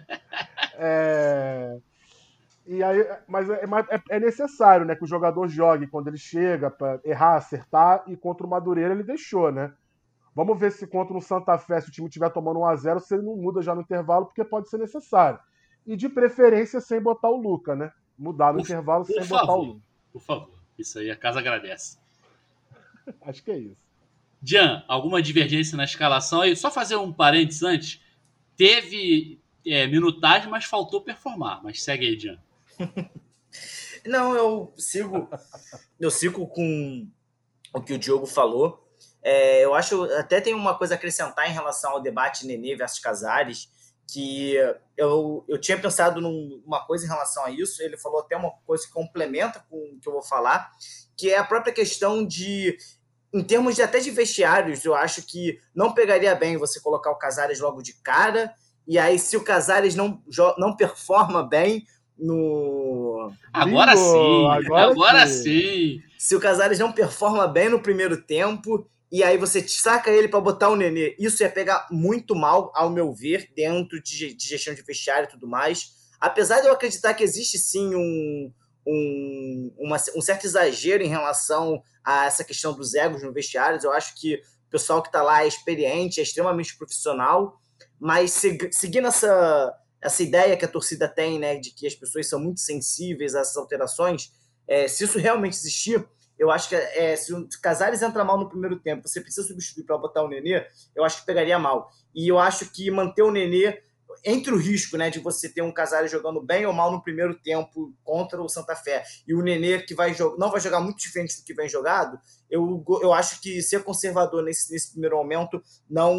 é... 0.78 1.78
E 2.66 2.82
aí, 2.82 3.04
mas 3.26 3.48
é, 3.48 3.64
é, 3.64 4.16
é, 4.16 4.20
necessário, 4.20 4.86
né, 4.86 4.94
que 4.94 5.04
o 5.04 5.06
jogador 5.06 5.48
jogue 5.48 5.86
quando 5.86 6.08
ele 6.08 6.18
chega 6.18 6.70
para 6.70 7.00
errar, 7.04 7.36
acertar 7.36 8.04
e 8.06 8.16
contra 8.16 8.46
o 8.46 8.50
Madureira 8.50 8.94
ele 8.94 9.02
deixou, 9.02 9.50
né? 9.50 9.72
Vamos 10.34 10.58
ver 10.58 10.70
se 10.70 10.86
contra 10.86 11.16
o 11.16 11.20
Santa 11.20 11.58
Fé, 11.58 11.80
se 11.80 11.88
o 11.88 11.90
time 11.90 12.06
estiver 12.06 12.30
tomando 12.30 12.60
1 12.60 12.64
a 12.66 12.76
0 12.76 13.00
se 13.00 13.14
ele 13.14 13.24
não 13.24 13.36
muda 13.36 13.60
já 13.62 13.74
no 13.74 13.80
intervalo, 13.80 14.26
porque 14.26 14.44
pode 14.44 14.68
ser 14.68 14.78
necessário. 14.78 15.40
E 15.86 15.96
de 15.96 16.08
preferência 16.08 16.80
sem 16.80 17.00
botar 17.00 17.30
o 17.30 17.40
Luca, 17.40 17.74
né? 17.74 17.90
Mudar 18.16 18.52
no 18.52 18.58
por, 18.58 18.64
intervalo 18.64 19.04
por 19.04 19.12
sem 19.12 19.24
favor, 19.24 19.40
botar 19.40 19.54
o 19.54 19.62
Luca. 19.62 19.80
Por 20.12 20.22
favor, 20.22 20.60
isso 20.78 20.98
aí 20.98 21.10
a 21.10 21.16
casa 21.16 21.40
agradece. 21.40 21.98
Acho 23.22 23.42
que 23.42 23.50
é 23.50 23.58
isso. 23.58 23.90
Jan, 24.42 24.84
alguma 24.86 25.20
divergência 25.20 25.76
na 25.76 25.84
escalação? 25.84 26.44
E 26.44 26.54
só 26.54 26.70
fazer 26.70 26.96
um 26.96 27.12
parênteses 27.12 27.62
antes. 27.62 28.02
Teve 28.56 29.40
é, 29.66 29.86
minutagem, 29.86 30.48
mas 30.48 30.64
faltou 30.64 31.02
performar. 31.02 31.62
Mas 31.62 31.82
segue 31.82 32.06
aí, 32.06 32.18
Jan. 32.18 32.38
Não, 34.06 34.34
eu 34.34 34.72
sigo. 34.76 35.28
Eu 35.98 36.10
sigo 36.10 36.46
com 36.46 37.08
o 37.74 37.80
que 37.80 37.92
o 37.92 37.98
Diogo 37.98 38.26
falou. 38.26 38.86
É, 39.22 39.64
eu 39.64 39.74
acho 39.74 40.04
até 40.14 40.40
tem 40.40 40.54
uma 40.54 40.76
coisa 40.76 40.94
a 40.94 40.96
acrescentar 40.96 41.48
em 41.48 41.52
relação 41.52 41.92
ao 41.92 42.00
debate 42.00 42.46
Nenê 42.46 42.74
versus 42.74 42.98
Casares, 42.98 43.68
que 44.10 44.54
eu, 44.96 45.44
eu 45.46 45.60
tinha 45.60 45.78
pensado 45.78 46.20
numa 46.20 46.84
coisa 46.86 47.04
em 47.04 47.08
relação 47.08 47.44
a 47.44 47.50
isso, 47.50 47.82
ele 47.82 47.98
falou 47.98 48.20
até 48.20 48.36
uma 48.36 48.50
coisa 48.66 48.86
que 48.86 48.92
complementa 48.92 49.64
com 49.68 49.76
o 49.76 50.00
que 50.00 50.08
eu 50.08 50.12
vou 50.12 50.22
falar, 50.22 50.70
que 51.16 51.30
é 51.30 51.38
a 51.38 51.44
própria 51.44 51.72
questão 51.72 52.26
de, 52.26 52.76
em 53.32 53.42
termos 53.44 53.76
de 53.76 53.82
até 53.82 54.00
de 54.00 54.10
vestiários, 54.10 54.84
eu 54.84 54.94
acho 54.94 55.22
que 55.22 55.60
não 55.74 55.92
pegaria 55.92 56.34
bem 56.34 56.56
você 56.56 56.80
colocar 56.80 57.10
o 57.10 57.18
Casares 57.18 57.60
logo 57.60 57.82
de 57.82 57.92
cara, 58.02 58.54
e 58.86 58.98
aí 58.98 59.18
se 59.18 59.36
o 59.36 59.44
Casares 59.44 59.94
não, 59.94 60.22
não 60.58 60.74
performa 60.74 61.46
bem, 61.46 61.84
no. 62.20 63.32
Agora 63.52 63.94
Bingo! 63.94 64.12
sim! 64.12 64.46
Agora, 64.46 64.90
agora 64.90 65.26
sim. 65.26 66.02
Se 66.18 66.36
o 66.36 66.40
Casares 66.40 66.78
não 66.78 66.92
performa 66.92 67.46
bem 67.48 67.68
no 67.68 67.80
primeiro 67.80 68.22
tempo 68.22 68.86
e 69.12 69.24
aí 69.24 69.36
você 69.36 69.66
saca 69.66 70.10
ele 70.10 70.28
para 70.28 70.40
botar 70.40 70.68
o 70.68 70.76
Nenê. 70.76 71.16
Isso 71.18 71.42
ia 71.42 71.50
pegar 71.50 71.88
muito 71.90 72.34
mal, 72.34 72.70
ao 72.74 72.90
meu 72.90 73.12
ver, 73.12 73.50
dentro 73.56 74.00
de, 74.00 74.34
de 74.34 74.48
gestão 74.48 74.72
de 74.72 74.82
vestiário 74.82 75.26
e 75.26 75.30
tudo 75.30 75.48
mais. 75.48 75.96
Apesar 76.20 76.60
de 76.60 76.68
eu 76.68 76.72
acreditar 76.72 77.14
que 77.14 77.24
existe 77.24 77.58
sim 77.58 77.94
um, 77.94 78.52
um, 78.86 79.74
uma, 79.78 79.96
um 80.14 80.20
certo 80.20 80.44
exagero 80.44 81.02
em 81.02 81.08
relação 81.08 81.82
a 82.04 82.26
essa 82.26 82.44
questão 82.44 82.72
dos 82.72 82.94
egos 82.94 83.22
no 83.22 83.32
vestiário, 83.32 83.80
eu 83.82 83.92
acho 83.92 84.14
que 84.14 84.36
o 84.36 84.70
pessoal 84.70 85.02
que 85.02 85.08
está 85.08 85.22
lá 85.22 85.42
é 85.42 85.48
experiente, 85.48 86.20
é 86.20 86.22
extremamente 86.22 86.76
profissional, 86.78 87.60
mas 87.98 88.30
seguindo 88.70 89.08
essa, 89.08 89.74
essa 90.02 90.22
ideia 90.22 90.56
que 90.56 90.64
a 90.64 90.68
torcida 90.68 91.08
tem, 91.08 91.38
né, 91.38 91.56
de 91.56 91.70
que 91.70 91.86
as 91.86 91.94
pessoas 91.94 92.28
são 92.28 92.40
muito 92.40 92.60
sensíveis 92.60 93.34
a 93.34 93.40
essas 93.40 93.56
alterações, 93.56 94.32
é, 94.66 94.88
se 94.88 95.04
isso 95.04 95.18
realmente 95.18 95.54
existir, 95.54 96.06
eu 96.38 96.50
acho 96.50 96.70
que 96.70 96.74
é, 96.74 97.14
se 97.16 97.34
o 97.34 97.46
Casares 97.60 98.00
entra 98.00 98.24
mal 98.24 98.38
no 98.38 98.48
primeiro 98.48 98.78
tempo, 98.78 99.06
você 99.06 99.20
precisa 99.20 99.46
substituir 99.46 99.84
para 99.84 99.98
botar 99.98 100.22
o 100.22 100.28
Nenê, 100.28 100.66
eu 100.96 101.04
acho 101.04 101.20
que 101.20 101.26
pegaria 101.26 101.58
mal. 101.58 101.90
E 102.14 102.26
eu 102.26 102.38
acho 102.38 102.70
que 102.72 102.90
manter 102.90 103.22
o 103.22 103.30
Nenê 103.30 103.82
entre 104.24 104.52
o 104.52 104.56
risco 104.56 104.96
né, 104.96 105.10
de 105.10 105.18
você 105.18 105.48
ter 105.48 105.62
um 105.62 105.72
Casares 105.72 106.10
jogando 106.10 106.40
bem 106.40 106.64
ou 106.66 106.72
mal 106.72 106.90
no 106.90 107.02
primeiro 107.02 107.34
tempo 107.34 107.92
contra 108.02 108.40
o 108.40 108.48
Santa 108.48 108.74
Fé 108.74 109.04
e 109.26 109.34
o 109.34 109.42
Nenê 109.42 109.80
que 109.80 109.94
vai 109.94 110.16
não 110.38 110.50
vai 110.50 110.60
jogar 110.60 110.80
muito 110.80 110.98
diferente 110.98 111.38
do 111.38 111.44
que 111.44 111.54
vem 111.54 111.68
jogado, 111.68 112.18
eu, 112.50 112.84
eu 113.02 113.12
acho 113.12 113.40
que 113.40 113.62
ser 113.62 113.84
conservador 113.84 114.42
nesse, 114.42 114.72
nesse 114.72 114.92
primeiro 114.92 115.16
momento 115.16 115.62
não 115.88 116.18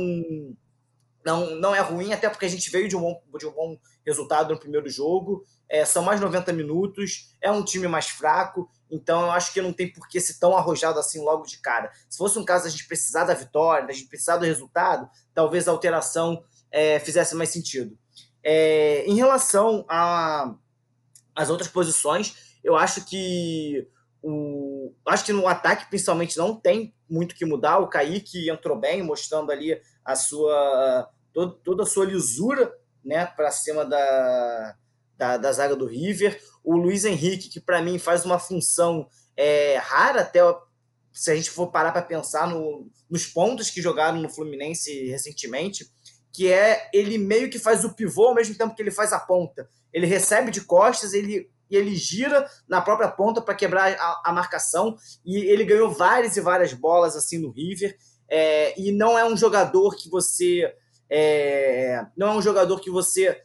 não, 1.26 1.56
não 1.56 1.76
é 1.76 1.80
ruim, 1.80 2.14
até 2.14 2.30
porque 2.30 2.46
a 2.46 2.50
gente 2.50 2.70
veio 2.70 2.88
de 2.88 2.96
um 2.96 3.02
bom, 3.02 3.22
de 3.38 3.48
um 3.48 3.52
bom 3.52 3.78
resultado 4.06 4.54
no 4.54 4.60
primeiro 4.60 4.90
jogo. 4.90 5.46
É, 5.70 5.86
são 5.86 6.04
mais 6.04 6.20
90 6.20 6.52
minutos, 6.54 7.36
é 7.42 7.52
um 7.52 7.64
time 7.64 7.88
mais 7.88 8.08
fraco, 8.08 8.70
então 8.90 9.22
eu 9.24 9.32
acho 9.32 9.54
que 9.54 9.62
não 9.62 9.72
tem 9.72 9.92
por 9.92 10.08
que 10.08 10.20
ser 10.20 10.38
tão 10.40 10.56
arrojado 10.56 11.00
assim 11.00 11.24
logo 11.24 11.46
de 11.46 11.58
cara. 11.60 11.92
Se 12.10 12.18
fosse 12.18 12.38
um 12.38 12.46
caso 12.46 12.68
a 12.68 12.70
gente 12.70 12.88
precisar 12.88 13.24
da 13.24 13.34
vitória, 13.34 13.88
a 13.88 13.94
gente 13.94 14.10
precisar 14.10 14.38
do 14.38 14.46
resultado, 14.46 15.10
talvez 15.34 15.68
a 15.68 15.72
alteração 15.72 16.44
é, 16.72 17.00
fizesse 17.00 17.36
mais 17.36 17.50
sentido. 17.50 17.98
É, 18.44 19.06
em 19.06 19.16
relação 19.16 19.86
às 19.88 21.50
outras 21.50 21.70
posições, 21.70 22.58
eu 22.64 22.76
acho 22.76 23.06
que 23.06 23.88
o, 24.22 24.94
acho 25.08 25.26
que 25.26 25.34
no 25.34 25.48
ataque 25.48 25.90
principalmente 25.90 26.38
não 26.38 26.56
tem 26.56 26.94
muito 27.10 27.36
que 27.36 27.46
mudar. 27.46 27.80
O 27.80 27.88
Kaique 27.88 28.50
entrou 28.50 28.80
bem, 28.80 29.02
mostrando 29.02 29.52
ali 29.52 29.80
a 30.04 30.16
sua 30.16 31.10
toda, 31.34 31.56
toda 31.64 31.84
a 31.84 31.86
sua 31.86 32.06
lisura 32.06 32.72
né, 33.04 33.26
para 33.26 33.52
cima 33.52 33.86
da, 33.86 34.76
da, 35.18 35.38
da, 35.38 35.52
zaga 35.52 35.76
do 35.76 35.86
River. 35.86 36.40
O 36.64 36.76
Luiz 36.76 37.06
Henrique, 37.06 37.50
que 37.50 37.60
para 37.60 37.82
mim 37.82 37.98
faz 37.98 38.26
uma 38.26 38.40
função 38.40 39.08
é, 39.36 39.78
rara, 39.78 40.22
até 40.22 40.40
se 41.12 41.32
a 41.32 41.36
gente 41.36 41.50
for 41.50 41.68
parar 41.72 41.92
para 41.92 42.02
pensar 42.02 42.48
no, 42.48 42.88
nos 43.10 43.26
pontos 43.26 43.70
que 43.70 43.82
jogaram 43.82 44.22
no 44.22 44.30
Fluminense 44.30 45.08
recentemente, 45.08 45.90
que 46.32 46.52
é 46.52 46.90
ele 46.94 47.18
meio 47.18 47.50
que 47.50 47.60
faz 47.60 47.84
o 47.84 47.94
pivô 47.94 48.28
ao 48.28 48.36
mesmo 48.36 48.56
tempo 48.56 48.76
que 48.76 48.82
ele 48.82 48.92
faz 48.92 49.12
a 49.12 49.20
ponta. 49.20 49.70
Ele 49.92 50.06
recebe 50.06 50.52
de 50.52 50.62
costas, 50.62 51.14
ele 51.14 51.50
e 51.70 51.76
ele 51.78 51.96
gira 51.96 52.46
na 52.68 52.82
própria 52.82 53.10
ponta 53.10 53.42
para 53.42 53.56
quebrar 53.56 53.94
a, 53.94 54.22
a, 54.26 54.34
marcação 54.34 54.98
e 55.26 55.38
ele 55.38 55.64
ganhou 55.64 55.90
várias 55.90 56.36
e 56.36 56.42
várias 56.42 56.74
bolas 56.74 57.16
assim 57.16 57.38
no 57.38 57.50
River 57.50 57.96
é, 58.32 58.80
e 58.80 58.94
não 58.94 59.20
é 59.20 59.26
um 59.26 59.36
jogador 59.36 59.94
que 59.98 60.10
você 60.10 60.74
é, 61.10 62.06
não 62.16 62.30
é 62.30 62.32
um 62.32 62.42
jogador 62.42 62.80
que 62.80 62.90
você 62.90 63.42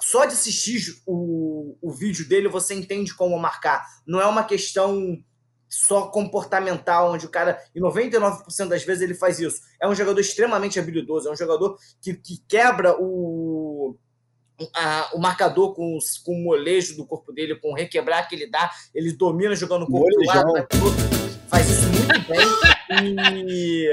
só 0.00 0.24
de 0.24 0.34
assistir 0.34 1.02
o, 1.04 1.76
o 1.82 1.90
vídeo 1.90 2.28
dele 2.28 2.46
você 2.46 2.74
entende 2.74 3.12
como 3.12 3.36
marcar. 3.36 3.84
Não 4.06 4.20
é 4.20 4.26
uma 4.26 4.44
questão 4.44 5.18
só 5.68 6.06
comportamental, 6.06 7.12
onde 7.12 7.26
o 7.26 7.30
cara, 7.30 7.58
em 7.74 7.80
99% 7.80 8.68
das 8.68 8.84
vezes, 8.84 9.02
ele 9.02 9.14
faz 9.14 9.40
isso. 9.40 9.60
É 9.82 9.88
um 9.88 9.94
jogador 9.94 10.20
extremamente 10.20 10.78
habilidoso, 10.78 11.28
é 11.28 11.32
um 11.32 11.36
jogador 11.36 11.76
que, 12.00 12.14
que 12.14 12.42
quebra 12.48 12.96
o, 12.98 13.96
a, 14.74 15.10
o 15.14 15.18
marcador 15.18 15.74
com, 15.74 15.98
com 16.24 16.32
o 16.32 16.44
molejo 16.44 16.96
do 16.96 17.06
corpo 17.06 17.32
dele, 17.32 17.56
com 17.56 17.72
o 17.72 17.74
requebrar 17.74 18.28
que 18.28 18.36
ele 18.36 18.48
dá. 18.48 18.70
Ele 18.94 19.12
domina 19.12 19.56
jogando 19.56 19.82
o 19.82 19.90
corpo 19.90 20.06
do 20.06 20.24
lado, 20.24 20.68
faz 21.48 21.68
isso 21.68 21.88
muito 21.88 22.28
bem. 22.28 22.77
E, 22.90 23.88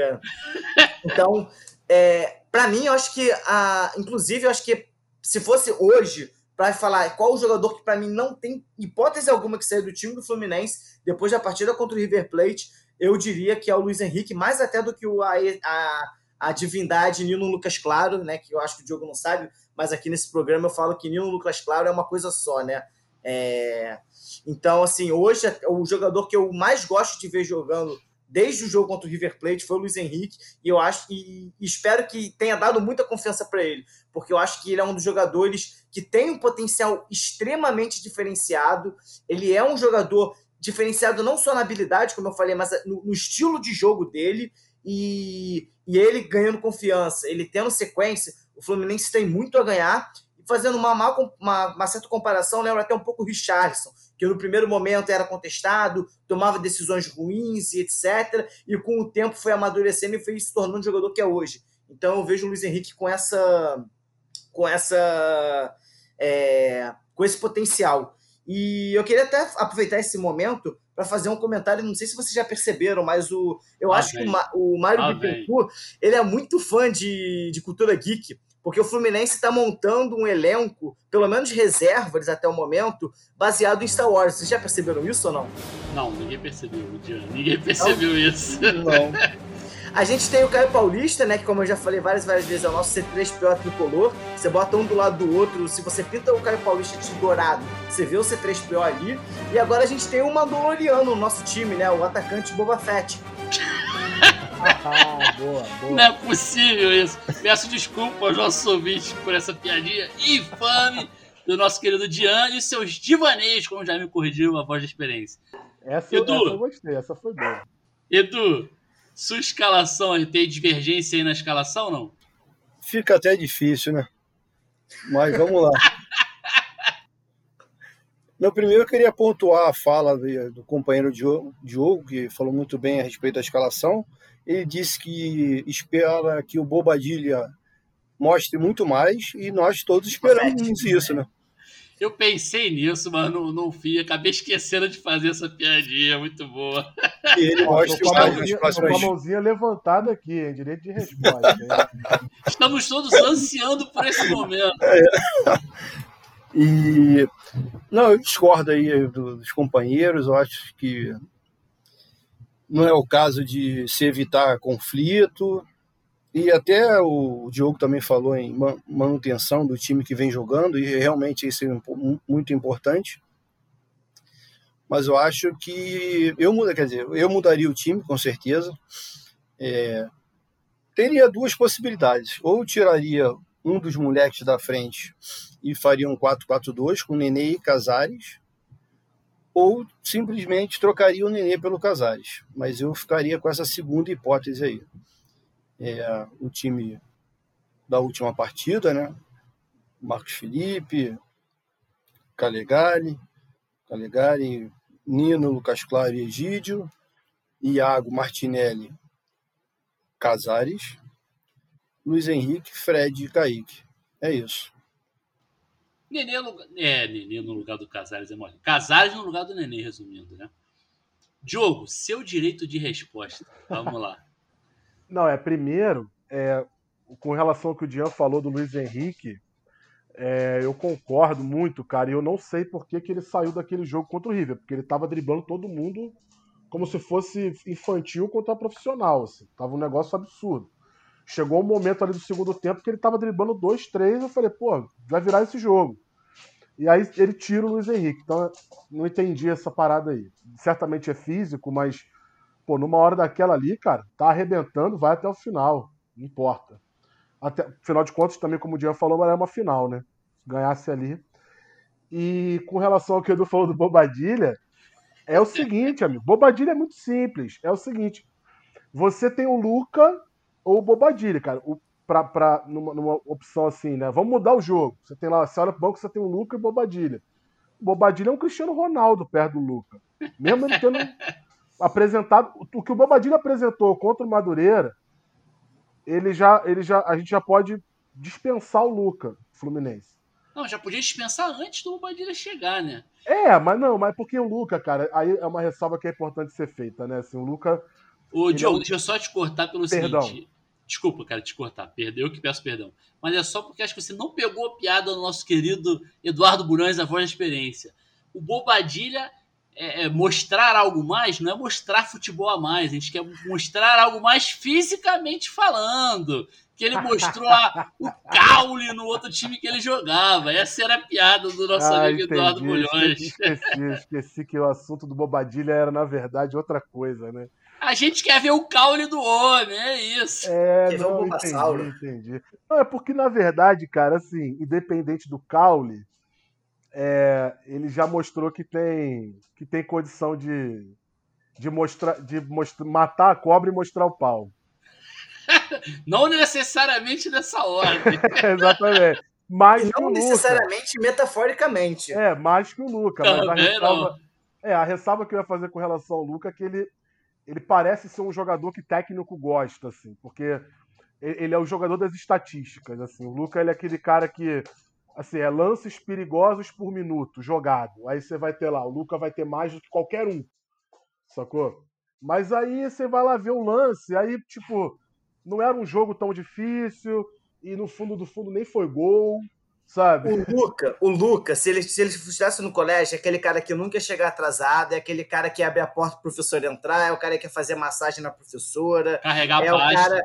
então, 1.04 1.48
é, 1.88 2.40
para 2.50 2.68
mim, 2.68 2.84
eu 2.84 2.92
acho 2.92 3.12
que, 3.14 3.30
a, 3.46 3.92
inclusive, 3.98 4.44
eu 4.44 4.50
acho 4.50 4.64
que 4.64 4.88
se 5.22 5.40
fosse 5.40 5.72
hoje 5.72 6.32
para 6.56 6.72
falar 6.72 7.16
qual 7.16 7.34
o 7.34 7.36
jogador 7.36 7.76
que 7.76 7.84
para 7.84 7.96
mim 7.96 8.08
não 8.08 8.34
tem 8.34 8.64
hipótese 8.78 9.28
alguma 9.28 9.58
que 9.58 9.64
saia 9.64 9.82
do 9.82 9.92
time 9.92 10.14
do 10.14 10.22
Fluminense 10.22 10.98
depois 11.04 11.30
da 11.30 11.38
partida 11.38 11.74
contra 11.74 11.96
o 11.96 12.00
River 12.00 12.30
Plate, 12.30 12.70
eu 12.98 13.16
diria 13.18 13.54
que 13.54 13.70
é 13.70 13.76
o 13.76 13.80
Luiz 13.80 14.00
Henrique, 14.00 14.32
mais 14.32 14.60
até 14.60 14.82
do 14.82 14.94
que 14.94 15.06
o, 15.06 15.22
a, 15.22 15.34
a, 15.64 16.12
a 16.40 16.52
divindade 16.52 17.24
Nino 17.24 17.44
Lucas 17.44 17.76
Claro, 17.76 18.24
né? 18.24 18.38
Que 18.38 18.54
eu 18.54 18.60
acho 18.60 18.78
que 18.78 18.82
o 18.82 18.86
Diogo 18.86 19.06
não 19.06 19.14
sabe, 19.14 19.50
mas 19.76 19.92
aqui 19.92 20.08
nesse 20.08 20.30
programa 20.30 20.66
eu 20.66 20.72
falo 20.72 20.96
que 20.96 21.10
Nino 21.10 21.28
Lucas 21.28 21.60
Claro 21.60 21.88
é 21.88 21.90
uma 21.90 22.04
coisa 22.04 22.30
só, 22.30 22.64
né? 22.64 22.82
É... 23.22 23.98
Então, 24.46 24.82
assim, 24.82 25.12
hoje 25.12 25.46
o 25.68 25.84
jogador 25.84 26.26
que 26.26 26.36
eu 26.36 26.50
mais 26.52 26.84
gosto 26.84 27.20
de 27.20 27.28
ver 27.28 27.44
jogando 27.44 27.98
desde 28.28 28.64
o 28.64 28.68
jogo 28.68 28.88
contra 28.88 29.08
o 29.08 29.10
River 29.10 29.38
Plate 29.38 29.64
foi 29.64 29.76
o 29.76 29.80
Luiz 29.80 29.96
Henrique 29.96 30.36
e 30.64 30.68
eu 30.68 30.78
acho 30.78 31.06
e, 31.10 31.52
e 31.60 31.64
espero 31.64 32.06
que 32.06 32.30
tenha 32.36 32.56
dado 32.56 32.80
muita 32.80 33.04
confiança 33.04 33.44
para 33.44 33.62
ele, 33.62 33.84
porque 34.12 34.32
eu 34.32 34.38
acho 34.38 34.62
que 34.62 34.72
ele 34.72 34.80
é 34.80 34.84
um 34.84 34.94
dos 34.94 35.02
jogadores 35.02 35.86
que 35.90 36.02
tem 36.02 36.30
um 36.30 36.38
potencial 36.38 37.06
extremamente 37.10 38.02
diferenciado. 38.02 38.94
Ele 39.28 39.52
é 39.52 39.64
um 39.64 39.76
jogador 39.76 40.36
diferenciado 40.58 41.22
não 41.22 41.38
só 41.38 41.54
na 41.54 41.60
habilidade, 41.60 42.14
como 42.14 42.28
eu 42.28 42.32
falei, 42.32 42.54
mas 42.54 42.70
no, 42.84 43.04
no 43.04 43.12
estilo 43.12 43.60
de 43.60 43.72
jogo 43.72 44.04
dele 44.06 44.52
e, 44.84 45.68
e 45.86 45.98
ele 45.98 46.22
ganhando 46.22 46.60
confiança, 46.60 47.28
ele 47.28 47.48
tendo 47.48 47.70
sequência. 47.70 48.32
O 48.56 48.62
Fluminense 48.62 49.12
tem 49.12 49.26
muito 49.26 49.58
a 49.58 49.62
ganhar 49.62 50.10
fazendo 50.46 50.78
uma, 50.78 50.92
uma, 50.92 51.74
uma 51.74 51.86
certa 51.86 52.08
comparação, 52.08 52.62
lembra 52.62 52.82
até 52.82 52.94
um 52.94 53.00
pouco 53.00 53.22
o 53.22 53.26
Richardson, 53.26 53.90
que 54.18 54.26
no 54.26 54.38
primeiro 54.38 54.68
momento 54.68 55.10
era 55.10 55.24
contestado, 55.24 56.06
tomava 56.26 56.58
decisões 56.58 57.06
ruins 57.06 57.72
e 57.72 57.80
etc. 57.80 58.48
E 58.66 58.76
com 58.78 59.00
o 59.00 59.10
tempo 59.10 59.36
foi 59.36 59.52
amadurecendo 59.52 60.16
e 60.16 60.24
foi 60.24 60.38
se 60.40 60.52
tornando 60.52 60.78
um 60.78 60.82
jogador 60.82 61.12
que 61.12 61.20
é 61.20 61.26
hoje. 61.26 61.62
Então 61.88 62.16
eu 62.16 62.24
vejo 62.24 62.46
o 62.46 62.48
Luiz 62.48 62.62
Henrique 62.62 62.94
com 62.94 63.08
essa. 63.08 63.84
com 64.52 64.66
essa. 64.66 65.74
É, 66.18 66.94
com 67.14 67.24
esse 67.24 67.38
potencial. 67.38 68.16
E 68.46 68.96
eu 68.96 69.02
queria 69.02 69.24
até 69.24 69.40
aproveitar 69.56 69.98
esse 69.98 70.16
momento 70.16 70.78
para 70.94 71.04
fazer 71.04 71.28
um 71.28 71.36
comentário. 71.36 71.84
Não 71.84 71.94
sei 71.94 72.06
se 72.06 72.14
vocês 72.14 72.32
já 72.32 72.44
perceberam, 72.44 73.04
mas 73.04 73.30
o, 73.30 73.60
eu 73.80 73.92
ah, 73.92 73.98
acho 73.98 74.14
bem. 74.14 74.24
que 74.24 74.36
o, 74.54 74.76
o 74.76 74.80
Mário 74.80 75.02
ah, 75.02 75.12
Bittencourt 75.12 75.72
ele 76.00 76.14
é 76.14 76.22
muito 76.22 76.58
fã 76.58 76.90
de, 76.90 77.50
de 77.52 77.60
cultura 77.60 77.94
geek 77.94 78.38
porque 78.66 78.80
o 78.80 78.84
Fluminense 78.84 79.36
está 79.36 79.48
montando 79.48 80.16
um 80.16 80.26
elenco, 80.26 80.96
pelo 81.08 81.28
menos 81.28 81.52
reservas 81.52 82.28
até 82.28 82.48
o 82.48 82.52
momento, 82.52 83.12
baseado 83.38 83.84
em 83.84 83.86
Star 83.86 84.10
Wars. 84.10 84.34
Vocês 84.34 84.48
já 84.48 84.58
perceberam 84.58 85.08
isso 85.08 85.28
ou 85.28 85.34
não? 85.34 85.46
Não, 85.94 86.10
ninguém 86.10 86.36
percebeu. 86.36 86.82
Ninguém 87.32 87.60
percebeu 87.60 88.08
não, 88.08 88.18
isso. 88.18 88.60
Não. 88.60 89.12
A 89.94 90.02
gente 90.02 90.28
tem 90.28 90.42
o 90.42 90.48
Caio 90.48 90.68
Paulista, 90.72 91.24
né? 91.24 91.38
Que 91.38 91.44
como 91.44 91.62
eu 91.62 91.66
já 91.66 91.76
falei 91.76 92.00
várias, 92.00 92.24
várias 92.24 92.44
vezes, 92.44 92.64
é 92.64 92.68
o 92.68 92.72
nosso 92.72 93.00
C3PO 93.00 93.56
tricolor. 93.60 94.12
Você 94.36 94.48
bota 94.48 94.76
um 94.76 94.84
do 94.84 94.96
lado 94.96 95.24
do 95.24 95.36
outro. 95.36 95.68
Se 95.68 95.80
você 95.80 96.02
pinta 96.02 96.34
o 96.34 96.40
Caio 96.40 96.58
Paulista 96.58 96.98
de 96.98 97.14
dourado, 97.20 97.62
você 97.88 98.04
vê 98.04 98.16
o 98.16 98.22
C3PO 98.22 98.82
ali. 98.82 99.16
E 99.52 99.60
agora 99.60 99.84
a 99.84 99.86
gente 99.86 100.08
tem 100.08 100.22
o 100.22 100.34
Mandaloriano 100.34 101.04
no 101.04 101.14
nosso 101.14 101.44
time, 101.44 101.76
né? 101.76 101.88
O 101.88 102.02
atacante 102.02 102.52
Boba 102.54 102.76
Fett. 102.76 103.20
ah, 104.60 105.32
boa, 105.32 105.62
boa. 105.62 105.92
Não 105.92 106.02
é 106.02 106.12
possível 106.12 106.92
isso. 106.92 107.18
Peço 107.42 107.68
desculpa 107.68 108.26
aos 108.26 108.36
nossos 108.36 108.66
ouvintes 108.66 109.12
por 109.24 109.34
essa 109.34 109.52
piadinha 109.52 110.08
infame 110.18 111.08
do 111.46 111.56
nosso 111.56 111.80
querido 111.80 112.08
Dian 112.08 112.48
e 112.50 112.60
seus 112.60 112.92
divaneios, 112.92 113.66
como 113.66 113.84
já 113.84 113.98
me 113.98 114.08
corrigiu 114.08 114.56
a 114.58 114.64
voz 114.64 114.82
da 114.82 114.86
experiência. 114.86 115.40
Essa, 115.84 116.16
Edu, 116.16 116.34
essa 116.34 116.44
eu 116.44 116.58
gostei, 116.58 116.94
essa 116.96 117.14
foi 117.14 117.34
boa. 117.34 117.62
Edu, 118.10 118.68
sua 119.14 119.38
escalação 119.38 120.24
tem 120.26 120.48
divergência 120.48 121.16
aí 121.16 121.24
na 121.24 121.32
escalação 121.32 121.86
ou 121.86 121.90
não? 121.90 122.12
Fica 122.80 123.16
até 123.16 123.36
difícil, 123.36 123.92
né? 123.92 124.06
Mas 125.10 125.36
vamos 125.36 125.62
lá. 125.62 125.70
No 128.38 128.52
primeiro, 128.52 128.82
eu 128.82 128.86
queria 128.86 129.10
pontuar 129.10 129.70
a 129.70 129.72
fala 129.72 130.14
do 130.50 130.62
companheiro 130.62 131.10
Diogo, 131.10 132.04
que 132.04 132.28
falou 132.28 132.52
muito 132.52 132.76
bem 132.76 133.00
a 133.00 133.02
respeito 133.02 133.36
da 133.36 133.40
escalação. 133.40 134.04
Ele 134.46 134.64
disse 134.64 134.98
que 134.98 135.64
espera 135.66 136.42
que 136.42 136.58
o 136.58 136.64
Bobadilha 136.64 137.50
mostre 138.18 138.58
muito 138.58 138.86
mais 138.86 139.32
e 139.34 139.50
nós 139.50 139.82
todos 139.82 140.08
esperamos 140.08 140.82
isso, 140.84 141.14
né? 141.14 141.26
Eu 141.98 142.10
pensei 142.10 142.70
nisso, 142.70 143.10
mas 143.10 143.32
não, 143.32 143.50
não 143.50 143.72
fui. 143.72 143.98
Acabei 143.98 144.30
esquecendo 144.30 144.86
de 144.86 144.98
fazer 144.98 145.30
essa 145.30 145.48
piadinha 145.48 146.18
muito 146.18 146.46
boa. 146.46 146.92
E 147.38 147.52
ele 147.52 147.64
mostra 147.64 147.98
com 147.98 148.14
a 148.14 148.30
mãozinha, 148.30 148.58
próximas... 148.58 148.90
com 148.90 148.96
a 148.96 149.00
mãozinha 149.00 149.40
levantada 149.40 150.12
aqui, 150.12 150.32
hein? 150.32 150.52
direito 150.52 150.82
de 150.82 150.92
resposta. 150.92 151.56
Estamos 152.46 152.86
todos 152.86 153.12
ansiando 153.14 153.86
por 153.90 154.04
esse 154.04 154.28
momento. 154.28 154.76
É. 154.82 155.02
E 156.54 157.26
não, 157.90 158.10
eu 158.10 158.18
discordo 158.18 158.72
aí 158.72 159.08
dos 159.08 159.50
companheiros. 159.52 160.26
Eu 160.26 160.34
acho 160.34 160.74
que 160.76 161.14
não 162.68 162.86
é 162.86 162.92
o 162.92 163.06
caso 163.06 163.44
de 163.44 163.86
se 163.88 164.04
evitar 164.04 164.58
conflito. 164.58 165.66
E 166.34 166.50
até 166.50 166.98
o 167.00 167.48
Diogo 167.50 167.78
também 167.78 168.00
falou 168.00 168.36
em 168.36 168.54
manutenção 168.86 169.66
do 169.66 169.76
time 169.76 170.04
que 170.04 170.14
vem 170.14 170.30
jogando, 170.30 170.78
e 170.78 170.84
realmente 170.84 171.46
isso 171.46 171.64
é 171.64 171.80
muito 172.28 172.52
importante. 172.52 173.22
Mas 174.88 175.06
eu 175.06 175.16
acho 175.16 175.56
que 175.56 176.34
eu 176.38 176.52
muda, 176.52 176.74
quer 176.74 176.84
dizer, 176.84 177.06
eu 177.10 177.28
mudaria 177.28 177.68
o 177.68 177.74
time 177.74 178.02
com 178.02 178.16
certeza. 178.18 178.72
É, 179.58 180.06
teria 180.94 181.30
duas 181.30 181.54
possibilidades: 181.54 182.38
ou 182.42 182.64
tiraria 182.64 183.32
um 183.64 183.80
dos 183.80 183.96
moleques 183.96 184.42
da 184.42 184.58
frente 184.58 185.14
e 185.62 185.74
faria 185.74 186.08
um 186.08 186.16
4-4-2 186.16 187.04
com 187.04 187.16
Nenê 187.16 187.50
e 187.50 187.58
Casares, 187.58 188.38
ou 189.58 189.86
simplesmente 190.02 190.78
trocaria 190.78 191.24
o 191.24 191.30
Nenê 191.30 191.56
pelo 191.56 191.80
Casares. 191.80 192.44
Mas 192.54 192.82
eu 192.82 192.94
ficaria 192.94 193.40
com 193.40 193.48
essa 193.48 193.64
segunda 193.64 194.12
hipótese 194.12 194.62
aí 194.62 194.82
é, 195.80 196.26
o 196.38 196.50
time 196.50 197.00
da 197.88 197.98
última 197.98 198.34
partida, 198.34 198.92
né? 198.92 199.16
Marcos 199.98 200.32
Felipe, 200.32 201.18
Calegari, 202.36 203.18
Calegari, 203.88 204.70
Nino, 205.06 205.50
Lucas 205.50 205.82
Claro 205.84 206.12
e 206.12 206.24
Egídio, 206.24 206.92
Iago, 207.62 208.12
Martinelli, 208.12 208.92
Casares, 210.18 210.98
Luiz 212.04 212.28
Henrique, 212.28 212.76
Fred 212.76 213.24
e 213.24 213.30
Kaique. 213.30 213.82
É 214.20 214.30
isso. 214.30 214.70
Nenê 216.16 216.40
no, 216.40 216.56
é, 216.76 217.06
Nenê 217.06 217.40
no 217.42 217.52
lugar 217.52 217.76
do 217.76 217.86
Casares 217.86 218.30
é 218.30 218.36
mole. 218.36 218.54
Casares 218.62 219.14
no 219.14 219.22
lugar 219.22 219.44
do 219.44 219.54
Nenê, 219.54 219.82
resumindo, 219.82 220.36
né? 220.36 220.48
Diogo, 221.42 221.86
seu 221.86 222.22
direito 222.22 222.66
de 222.66 222.78
resposta. 222.78 223.46
Vamos 223.68 224.00
lá. 224.00 224.16
Não, 225.08 225.28
é 225.28 225.36
primeiro, 225.36 226.10
é, 226.28 226.66
com 227.20 227.32
relação 227.32 227.70
ao 227.70 227.76
que 227.76 227.84
o 227.84 227.88
Dian 227.88 228.06
falou 228.06 228.40
do 228.40 228.48
Luiz 228.48 228.74
Henrique, 228.74 229.38
é, 230.14 230.60
eu 230.62 230.74
concordo 230.74 231.44
muito, 231.44 231.84
cara, 231.84 232.10
e 232.10 232.14
eu 232.14 232.22
não 232.22 232.36
sei 232.36 232.64
por 232.64 232.86
que, 232.86 233.00
que 233.00 233.12
ele 233.12 233.20
saiu 233.20 233.52
daquele 233.52 233.84
jogo 233.84 234.08
contra 234.08 234.32
o 234.32 234.34
River, 234.34 234.56
porque 234.56 234.74
ele 234.74 234.82
tava 234.82 235.06
driblando 235.06 235.42
todo 235.42 235.68
mundo 235.68 236.12
como 236.68 236.86
se 236.86 236.98
fosse 236.98 237.54
infantil 237.66 238.28
contra 238.28 238.56
profissional, 238.56 239.22
assim. 239.22 239.46
Tava 239.56 239.74
um 239.74 239.78
negócio 239.78 240.16
absurdo. 240.16 240.68
Chegou 241.24 241.60
um 241.60 241.66
momento 241.66 242.02
ali 242.02 242.12
do 242.12 242.18
segundo 242.18 242.52
tempo 242.54 242.82
que 242.82 242.90
ele 242.90 242.96
tava 242.96 243.18
driblando 243.18 243.54
dois, 243.54 243.86
três, 243.86 244.22
eu 244.22 244.28
falei, 244.28 244.50
pô, 244.50 244.88
vai 245.08 245.20
virar 245.20 245.42
esse 245.42 245.58
jogo. 245.58 245.98
E 246.78 246.88
aí 246.88 247.08
ele 247.16 247.32
tira 247.32 247.66
o 247.66 247.70
Luiz 247.70 247.88
Henrique. 247.88 248.20
Então, 248.22 248.50
não 248.90 249.06
entendi 249.06 249.48
essa 249.48 249.70
parada 249.70 250.10
aí. 250.10 250.30
Certamente 250.58 251.10
é 251.10 251.14
físico, 251.14 251.72
mas 251.72 252.04
Pô, 252.66 252.76
numa 252.76 252.98
hora 252.98 253.14
daquela 253.14 253.54
ali, 253.54 253.78
cara, 253.78 254.04
tá 254.18 254.28
arrebentando, 254.28 254.98
vai 254.98 255.12
até 255.12 255.28
o 255.28 255.34
final. 255.34 255.88
Não 256.16 256.26
importa. 256.26 256.80
Até, 257.40 257.62
afinal 257.62 258.02
de 258.02 258.12
contas, 258.12 258.36
também, 258.36 258.58
como 258.58 258.74
o 258.74 258.78
Dian 258.78 258.92
falou, 258.92 259.22
era 259.24 259.36
uma 259.36 259.46
final, 259.46 259.88
né? 259.88 260.02
Ganhasse 260.44 260.90
ali. 260.90 261.24
E 262.10 262.60
com 262.66 262.78
relação 262.78 263.16
ao 263.16 263.22
que 263.22 263.30
o 263.30 263.34
Edu 263.34 263.46
falou 263.46 263.68
do 263.68 263.74
Bobadilha, 263.74 264.56
é 265.28 265.40
o 265.40 265.46
seguinte, 265.46 266.04
amigo. 266.04 266.24
Bobadilha 266.24 266.72
é 266.72 266.74
muito 266.74 266.94
simples. 266.94 267.60
É 267.62 267.70
o 267.70 267.76
seguinte. 267.76 268.26
Você 268.92 269.30
tem 269.30 269.46
o 269.46 269.60
Luca 269.60 270.20
ou 270.64 270.78
o 270.78 270.82
Bobadilha, 270.82 271.40
cara. 271.40 271.60
O, 271.64 271.80
pra, 272.06 272.22
pra, 272.22 272.64
numa, 272.66 272.94
numa 272.94 273.14
opção 273.26 273.66
assim, 273.66 273.96
né? 273.96 274.10
Vamos 274.10 274.30
mudar 274.30 274.54
o 274.54 274.60
jogo. 274.60 274.96
Você 275.02 275.16
tem 275.16 275.28
lá, 275.28 275.46
você 275.46 275.58
olha 275.60 275.72
pro 275.72 275.80
banco, 275.80 275.98
você 275.98 276.08
tem 276.08 276.22
o 276.22 276.28
Luca 276.28 276.56
e 276.56 276.58
o 276.58 276.62
Bobadilha. 276.62 277.22
O 277.80 277.84
Bobadilha 277.84 278.30
é 278.30 278.32
um 278.32 278.36
Cristiano 278.36 278.72
Ronaldo 278.72 279.26
perto 279.26 279.54
do 279.54 279.60
Luca. 279.60 280.00
Mesmo 280.38 280.66
ele 280.66 280.78
tendo 280.78 280.98
apresentado. 281.80 282.52
O 282.74 282.82
que 282.82 282.92
o 282.92 282.96
Bobadilha 282.96 283.36
apresentou 283.36 283.96
contra 283.96 284.24
o 284.24 284.30
Madureira, 284.30 284.94
ele 286.06 286.32
já, 286.32 286.62
ele 286.64 286.82
já, 286.82 287.02
a 287.06 287.16
gente 287.16 287.28
já 287.28 287.40
pode 287.40 287.82
dispensar 288.14 288.84
o 288.84 288.94
Luca 288.94 289.36
Fluminense. 289.52 290.16
Não, 290.54 290.66
já 290.66 290.78
podia 290.78 291.00
dispensar 291.00 291.50
antes 291.50 291.82
do 291.82 291.90
Bobadilha 291.92 292.32
chegar, 292.32 292.82
né? 292.82 293.04
É, 293.26 293.58
mas 293.58 293.78
não, 293.78 293.98
mas 293.98 294.16
porque 294.16 294.38
o 294.38 294.48
Luca, 294.48 294.80
cara, 294.80 295.10
aí 295.12 295.36
é 295.36 295.46
uma 295.46 295.60
ressalva 295.60 295.98
que 295.98 296.06
é 296.06 296.10
importante 296.10 296.54
ser 296.54 296.68
feita, 296.68 297.06
né? 297.06 297.18
Assim, 297.18 297.36
o 297.36 297.44
Luca. 297.44 297.82
Ô, 298.32 298.50
Diogo, 298.52 298.76
é 298.76 298.76
um... 298.76 298.78
deixa 298.78 298.94
eu 298.94 298.98
só 298.98 299.18
te 299.18 299.30
cortar 299.32 299.68
pelo 299.68 299.86
Perdão. 299.86 300.22
seguinte. 300.22 300.48
Desculpa, 300.86 301.24
cara, 301.24 301.42
te 301.42 301.54
cortar. 301.54 301.88
Perdeu 301.88 302.30
que 302.30 302.40
peço 302.40 302.62
perdão. 302.62 302.92
Mas 303.20 303.34
é 303.34 303.42
só 303.42 303.62
porque 303.62 303.82
acho 303.82 303.94
que 303.94 304.00
você 304.00 304.12
não 304.12 304.30
pegou 304.30 304.66
a 304.66 304.76
piada 304.76 305.12
do 305.12 305.20
nosso 305.20 305.44
querido 305.44 306.00
Eduardo 306.22 306.64
Burães, 306.64 306.98
a 306.98 307.04
voz 307.04 307.24
da 307.24 307.30
experiência. 307.30 307.92
O 308.32 308.40
Bobadilha 308.40 309.30
é, 309.74 310.04
é, 310.04 310.08
mostrar 310.08 310.74
algo 310.76 311.04
mais 311.04 311.38
não 311.38 311.52
é 311.52 311.54
mostrar 311.54 312.04
futebol 312.04 312.48
a 312.48 312.58
mais, 312.58 312.90
a 312.90 312.94
gente 312.94 313.12
quer 313.12 313.22
mostrar 313.46 313.98
algo 313.98 314.20
mais 314.20 314.48
fisicamente 314.48 315.50
falando. 315.50 316.48
Que 316.76 316.84
ele 316.84 317.00
mostrou 317.00 317.48
a, 317.48 317.90
o 317.98 318.10
caule 318.30 318.92
no 318.92 319.04
outro 319.06 319.30
time 319.30 319.56
que 319.56 319.66
ele 319.66 319.80
jogava. 319.80 320.52
Essa 320.52 320.84
era 320.84 320.96
a 320.96 321.06
piada 321.06 321.48
do 321.48 321.66
nosso 321.66 321.86
ah, 321.86 322.04
amigo 322.04 322.24
entendi. 322.24 322.34
Eduardo 322.34 322.60
Bulhões. 322.60 323.18
Esqueci, 323.18 323.82
esqueci 323.94 324.44
que 324.44 324.58
o 324.58 324.68
assunto 324.68 325.06
do 325.06 325.14
Bobadilha 325.14 325.72
era, 325.72 325.90
na 325.90 326.04
verdade, 326.04 326.54
outra 326.54 326.78
coisa, 326.78 327.32
né? 327.32 327.48
A 327.80 327.94
gente 327.94 328.22
quer 328.22 328.40
ver 328.40 328.50
o 328.50 328.64
caule 328.64 329.06
do 329.06 329.20
homem, 329.20 329.78
é 329.78 330.00
isso. 330.22 330.48
É, 330.50 330.96
não, 330.98 331.26
entendi, 331.26 331.88
entendi. 331.88 332.42
Não, 332.68 332.80
é 332.80 332.84
porque, 332.84 333.12
na 333.12 333.28
verdade, 333.28 333.86
cara, 333.86 334.16
assim, 334.16 334.56
independente 334.60 335.28
do 335.28 335.38
caule, 335.38 336.04
é, 336.92 337.54
ele 337.66 337.88
já 337.88 338.06
mostrou 338.06 338.50
que 338.50 338.64
tem, 338.64 339.38
que 339.54 339.66
tem 339.66 339.84
condição 339.84 340.36
de, 340.36 340.90
de, 341.58 341.70
mostrar, 341.70 342.20
de 342.20 342.40
mostrar, 342.40 342.86
matar 342.86 343.30
a 343.30 343.36
cobra 343.36 343.70
e 343.70 343.74
mostrar 343.74 344.06
o 344.06 344.16
pau. 344.16 344.50
Não 346.06 346.28
necessariamente 346.28 347.28
nessa 347.30 347.62
ordem. 347.64 348.18
Exatamente. 348.54 349.22
Mais 349.48 349.84
e 349.84 349.92
não 349.96 350.10
necessariamente 350.10 350.98
metaforicamente. 350.98 352.12
É, 352.12 352.34
mais 352.34 352.72
que 352.72 352.82
o 352.82 352.90
Luca. 352.90 353.22
Também 353.22 353.46
mas 353.46 353.60
a 353.60 353.62
ressalva, 353.62 354.18
é, 354.60 354.74
a 354.74 354.84
ressalva 354.84 355.24
que 355.24 355.34
eu 355.36 355.38
ia 355.38 355.44
fazer 355.44 355.68
com 355.68 355.78
relação 355.78 356.16
ao 356.16 356.24
Luca 356.24 356.48
é 356.48 356.52
que 356.52 356.64
ele, 356.64 356.90
ele 357.46 357.60
parece 357.60 358.08
ser 358.08 358.22
um 358.22 358.32
jogador 358.32 358.72
que 358.72 358.82
técnico 358.82 359.36
gosta, 359.36 359.88
assim, 359.88 360.14
porque 360.22 360.60
ele 361.20 361.54
é 361.54 361.58
o 361.58 361.66
jogador 361.66 361.96
das 361.96 362.14
estatísticas, 362.14 363.00
assim. 363.00 363.24
O 363.24 363.30
Luca 363.30 363.60
ele 363.60 363.70
é 363.70 363.72
aquele 363.72 363.98
cara 363.98 364.28
que 364.28 364.62
assim, 365.16 365.38
é 365.38 365.48
lances 365.48 365.98
perigosos 365.98 366.70
por 366.70 366.92
minuto 366.92 367.40
jogado. 367.40 368.06
Aí 368.08 368.20
você 368.20 368.36
vai 368.36 368.52
ter 368.52 368.68
lá, 368.68 368.84
o 368.84 368.90
Luca 368.90 369.16
vai 369.16 369.30
ter 369.30 369.44
mais 369.44 369.72
do 369.72 369.80
que 369.80 369.88
qualquer 369.88 370.28
um. 370.28 370.44
Sacou? 371.26 371.82
Mas 372.20 372.52
aí 372.52 372.88
você 372.88 373.08
vai 373.08 373.22
lá 373.22 373.36
ver 373.36 373.50
o 373.50 373.64
lance, 373.64 374.14
aí, 374.14 374.38
tipo, 374.42 374.98
não 375.44 375.62
era 375.62 375.76
um 375.76 375.86
jogo 375.86 376.14
tão 376.14 376.34
difícil, 376.34 377.24
e 377.62 377.74
no 377.74 377.86
fundo 377.86 378.16
do 378.16 378.26
fundo 378.26 378.50
nem 378.50 378.64
foi 378.64 378.86
gol. 378.86 379.40
Sabe? 379.86 380.28
O 380.32 380.44
Luca, 380.50 380.96
o 381.00 381.08
Luca, 381.08 381.54
se 381.54 381.70
ele, 381.70 381.82
se 381.82 382.00
ele 382.00 382.10
estivesse 382.10 382.60
no 382.62 382.72
colégio, 382.72 383.14
é 383.14 383.18
aquele 383.18 383.38
cara 383.38 383.60
que 383.60 383.74
nunca 383.74 383.96
ia 383.96 384.00
chegar 384.00 384.28
atrasado, 384.28 384.92
é 384.94 384.96
aquele 384.96 385.24
cara 385.24 385.48
que 385.48 385.62
abre 385.62 385.80
a 385.80 385.86
porta 385.86 386.14
pro 386.16 386.22
professor 386.32 386.62
entrar, 386.64 387.06
é 387.08 387.12
o 387.12 387.16
cara 387.16 387.34
que 387.36 387.42
quer 387.42 387.48
fazer 387.52 387.74
massagem 387.76 388.22
na 388.22 388.30
professora. 388.30 389.18
Carregar 389.22 389.62
é 389.64 389.68
a 389.68 389.74
o 389.74 389.78
pasta. 389.78 389.94
cara. 390.10 390.22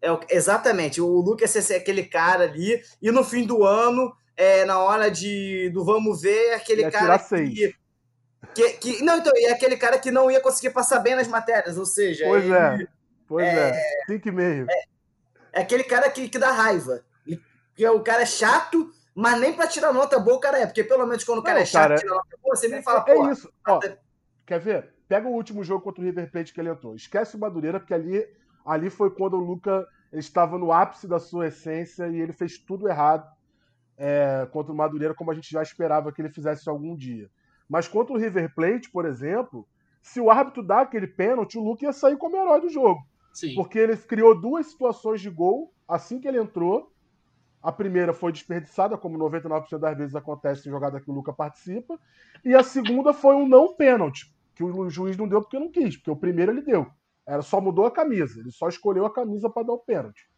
É 0.00 0.10
o- 0.10 0.20
exatamente, 0.30 1.00
o 1.00 1.06
Lucas 1.20 1.54
ia 1.54 1.62
ser 1.62 1.74
aquele 1.76 2.02
cara 2.04 2.44
ali, 2.44 2.82
e 3.00 3.10
no 3.12 3.22
fim 3.22 3.46
do 3.46 3.62
ano, 3.64 4.12
é, 4.36 4.64
na 4.64 4.80
hora 4.80 5.08
de, 5.08 5.70
do 5.72 5.84
vamos 5.84 6.22
ver, 6.22 6.48
é 6.48 6.54
aquele 6.56 6.82
Ia 6.82 6.90
cara 6.90 7.18
que, 7.18 7.74
que, 8.54 8.70
que- 8.72 9.04
Não, 9.04 9.18
então, 9.18 9.32
é 9.36 9.52
aquele 9.52 9.76
cara 9.76 9.98
que 9.98 10.10
não 10.10 10.28
ia 10.28 10.40
conseguir 10.40 10.70
passar 10.70 10.98
bem 10.98 11.14
nas 11.14 11.28
matérias, 11.28 11.78
ou 11.78 11.86
seja, 11.86 12.24
Pois 12.26 12.42
ele- 12.44 12.52
é. 12.54 12.86
Pois 13.28 13.46
é. 13.46 13.80
Cinco 14.10 14.28
e 14.28 14.32
meio. 14.32 14.66
é 15.52 15.60
aquele 15.60 15.84
cara 15.84 16.10
que, 16.10 16.28
que 16.28 16.38
dá 16.38 16.50
raiva. 16.50 17.04
Que 17.74 17.84
é 17.86 17.90
o 17.90 18.00
cara 18.02 18.22
é 18.22 18.26
chato, 18.26 18.91
mas 19.14 19.40
nem 19.40 19.52
pra 19.52 19.66
tirar 19.66 19.92
nota 19.92 20.18
boa 20.18 20.36
o 20.36 20.40
cara 20.40 20.58
é. 20.58 20.66
Porque 20.66 20.84
pelo 20.84 21.06
menos 21.06 21.24
quando 21.24 21.40
o 21.40 21.42
cara 21.42 21.56
Não, 21.56 21.62
é 21.62 21.66
chato 21.66 21.88
cara, 21.88 21.96
tira 21.96 22.14
nota 22.14 22.38
boa, 22.42 22.56
você 22.56 22.68
me 22.68 22.82
fala, 22.82 23.04
É 23.06 23.14
pô, 23.14 23.30
isso. 23.30 23.52
Ó, 23.68 23.80
quer 24.46 24.60
ver? 24.60 24.94
Pega 25.08 25.28
o 25.28 25.32
último 25.32 25.62
jogo 25.62 25.82
contra 25.82 26.00
o 26.00 26.04
River 26.04 26.30
Plate 26.30 26.52
que 26.52 26.60
ele 26.60 26.70
entrou. 26.70 26.94
Esquece 26.94 27.36
o 27.36 27.38
Madureira, 27.38 27.78
porque 27.78 27.94
ali, 27.94 28.26
ali 28.64 28.88
foi 28.88 29.10
quando 29.10 29.34
o 29.34 29.44
Luca 29.44 29.86
ele 30.10 30.20
estava 30.20 30.58
no 30.58 30.72
ápice 30.72 31.06
da 31.06 31.18
sua 31.18 31.48
essência 31.48 32.06
e 32.08 32.20
ele 32.20 32.32
fez 32.32 32.58
tudo 32.58 32.88
errado 32.88 33.26
é, 33.96 34.46
contra 34.50 34.72
o 34.72 34.76
Madureira, 34.76 35.14
como 35.14 35.30
a 35.30 35.34
gente 35.34 35.50
já 35.50 35.62
esperava 35.62 36.12
que 36.12 36.20
ele 36.20 36.28
fizesse 36.28 36.68
algum 36.68 36.96
dia. 36.96 37.30
Mas 37.68 37.88
contra 37.88 38.12
o 38.12 38.18
River 38.18 38.54
Plate, 38.54 38.90
por 38.90 39.06
exemplo, 39.06 39.66
se 40.02 40.20
o 40.20 40.30
árbitro 40.30 40.62
dá 40.62 40.80
aquele 40.80 41.06
pênalti, 41.06 41.56
o 41.56 41.62
Luca 41.62 41.86
ia 41.86 41.92
sair 41.92 42.16
como 42.16 42.36
herói 42.36 42.60
do 42.60 42.68
jogo. 42.68 43.00
Sim. 43.32 43.54
Porque 43.54 43.78
ele 43.78 43.96
criou 43.96 44.38
duas 44.38 44.66
situações 44.66 45.20
de 45.20 45.30
gol 45.30 45.72
assim 45.88 46.20
que 46.20 46.28
ele 46.28 46.38
entrou. 46.38 46.92
A 47.62 47.70
primeira 47.70 48.12
foi 48.12 48.32
desperdiçada, 48.32 48.98
como 48.98 49.18
99% 49.18 49.78
das 49.78 49.96
vezes 49.96 50.16
acontece 50.16 50.68
em 50.68 50.72
jogada 50.72 51.00
que 51.00 51.10
o 51.10 51.14
Luca 51.14 51.32
participa. 51.32 51.98
E 52.44 52.54
a 52.54 52.62
segunda 52.62 53.12
foi 53.12 53.36
um 53.36 53.46
não 53.46 53.74
pênalti, 53.74 54.34
que 54.54 54.64
o 54.64 54.90
juiz 54.90 55.16
não 55.16 55.28
deu 55.28 55.40
porque 55.40 55.58
não 55.58 55.70
quis, 55.70 55.96
porque 55.96 56.10
o 56.10 56.16
primeiro 56.16 56.50
ele 56.50 56.62
deu. 56.62 56.90
Era 57.26 57.42
só 57.42 57.60
mudou 57.60 57.86
a 57.86 57.90
camisa, 57.90 58.40
ele 58.40 58.50
só 58.50 58.68
escolheu 58.68 59.06
a 59.06 59.12
camisa 59.12 59.48
para 59.48 59.66
dar 59.66 59.74
o 59.74 59.78
pênalti. 59.78 60.28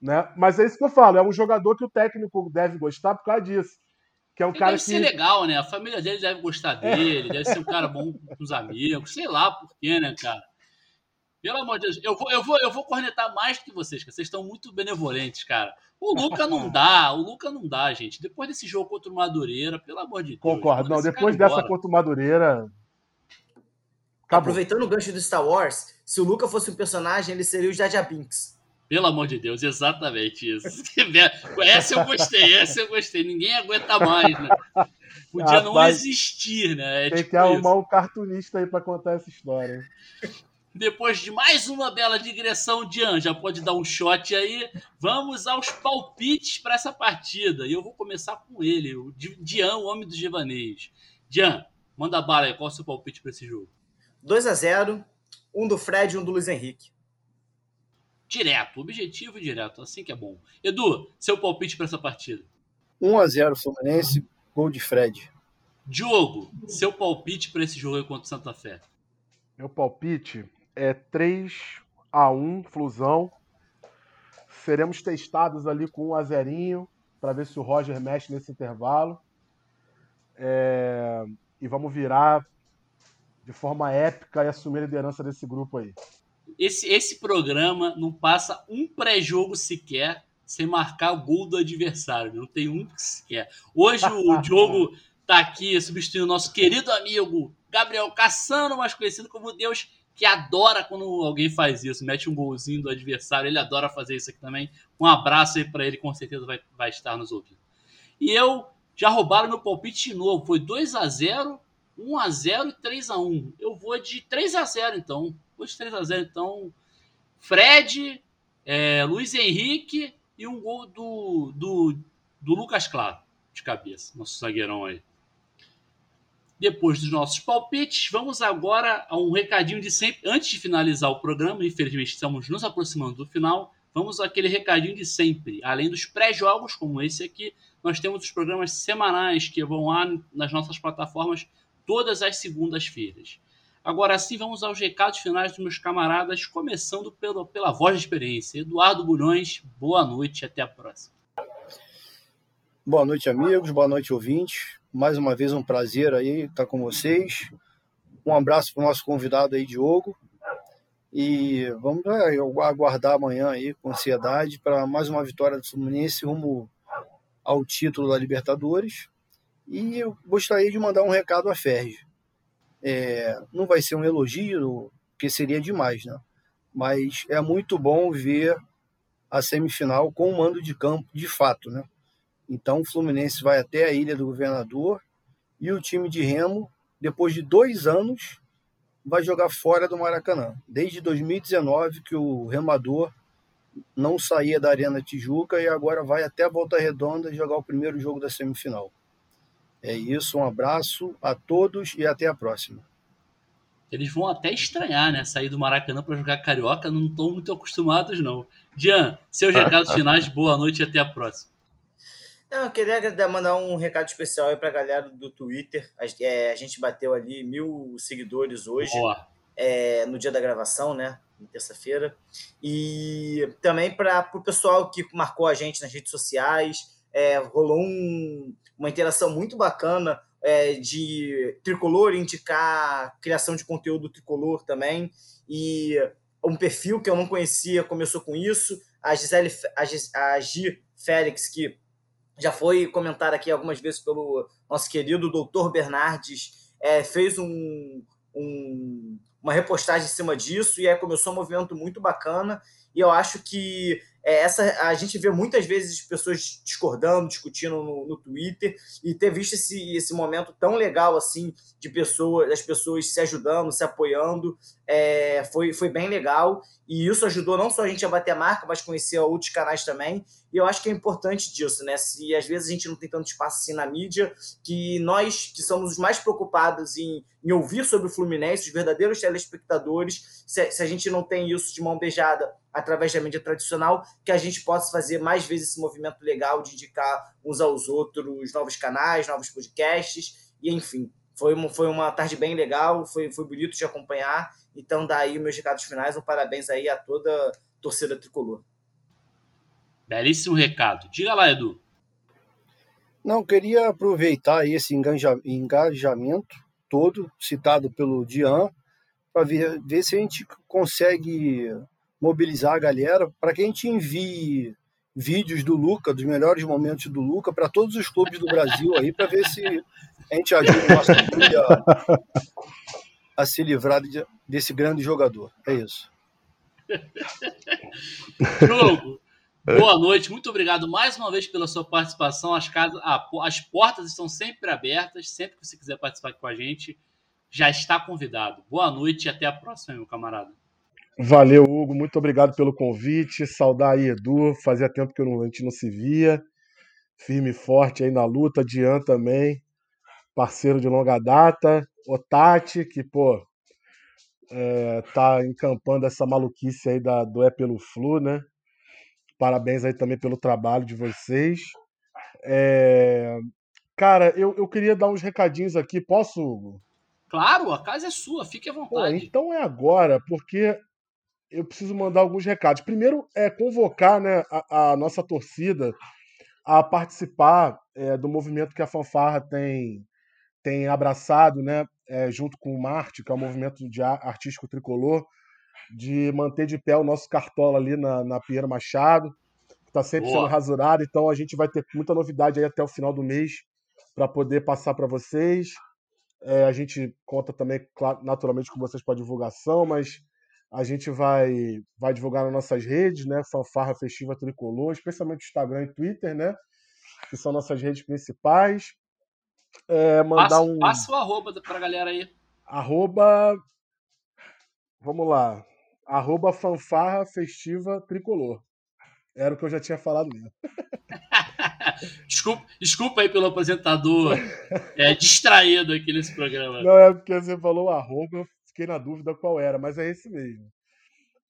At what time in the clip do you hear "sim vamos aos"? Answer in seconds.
144.18-144.80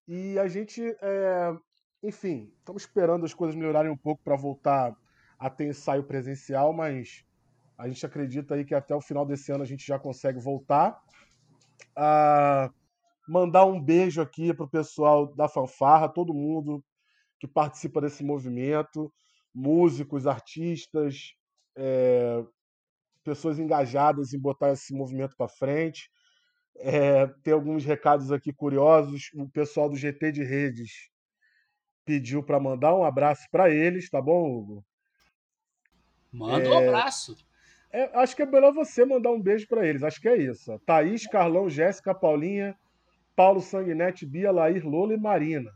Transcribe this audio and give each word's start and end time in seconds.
E 0.08 0.38
a 0.38 0.48
gente, 0.48 0.82
é, 1.00 1.54
enfim, 2.02 2.52
estamos 2.58 2.82
esperando 2.82 3.24
as 3.24 3.34
coisas 3.34 3.54
melhorarem 3.54 3.90
um 3.90 3.96
pouco 3.96 4.22
para 4.22 4.36
voltar 4.36 4.94
a 5.38 5.50
ter 5.50 5.68
ensaio 5.68 6.02
presencial, 6.02 6.72
mas 6.72 7.24
a 7.78 7.88
gente 7.88 8.04
acredita 8.04 8.54
aí 8.54 8.64
que 8.64 8.74
até 8.74 8.94
o 8.94 9.00
final 9.00 9.26
desse 9.26 9.52
ano 9.52 9.62
a 9.62 9.66
gente 9.66 9.86
já 9.86 9.98
consegue 9.98 10.40
voltar. 10.40 10.98
a 11.94 12.70
mandar 13.28 13.64
um 13.64 13.80
beijo 13.80 14.20
aqui 14.20 14.54
para 14.54 14.64
o 14.64 14.70
pessoal 14.70 15.34
da 15.34 15.48
fanfarra, 15.48 16.08
todo 16.08 16.34
mundo 16.34 16.84
que 17.38 17.46
participa 17.46 18.00
desse 18.00 18.24
movimento, 18.24 19.12
músicos, 19.54 20.26
artistas, 20.26 21.34
é, 21.76 22.42
pessoas 23.24 23.58
engajadas 23.58 24.32
em 24.32 24.38
botar 24.38 24.72
esse 24.72 24.94
movimento 24.94 25.36
para 25.36 25.48
frente. 25.48 26.10
É, 26.78 27.26
tem 27.42 27.52
alguns 27.52 27.84
recados 27.84 28.30
aqui 28.30 28.52
curiosos. 28.52 29.30
O 29.34 29.48
pessoal 29.48 29.88
do 29.88 29.96
GT 29.96 30.32
de 30.32 30.44
Redes 30.44 31.10
pediu 32.04 32.42
para 32.42 32.60
mandar 32.60 32.94
um 32.94 33.04
abraço 33.04 33.46
para 33.50 33.68
eles, 33.68 34.08
tá 34.08 34.22
bom, 34.22 34.48
Hugo? 34.48 34.84
Manda 36.32 36.68
é, 36.68 36.70
um 36.70 36.88
abraço. 36.88 37.36
É, 37.90 38.18
acho 38.18 38.36
que 38.36 38.42
é 38.42 38.46
melhor 38.46 38.72
você 38.72 39.04
mandar 39.04 39.30
um 39.30 39.40
beijo 39.40 39.66
para 39.66 39.86
eles. 39.86 40.02
Acho 40.02 40.20
que 40.20 40.28
é 40.28 40.36
isso. 40.36 40.78
Thaís, 40.86 41.26
Carlão, 41.26 41.68
Jéssica, 41.68 42.14
Paulinha, 42.14 42.78
Paulo 43.36 43.60
Sanguinete, 43.60 44.24
Bia, 44.24 44.50
Laís, 44.50 44.82
Lola 44.82 45.12
e 45.12 45.18
Marina. 45.18 45.70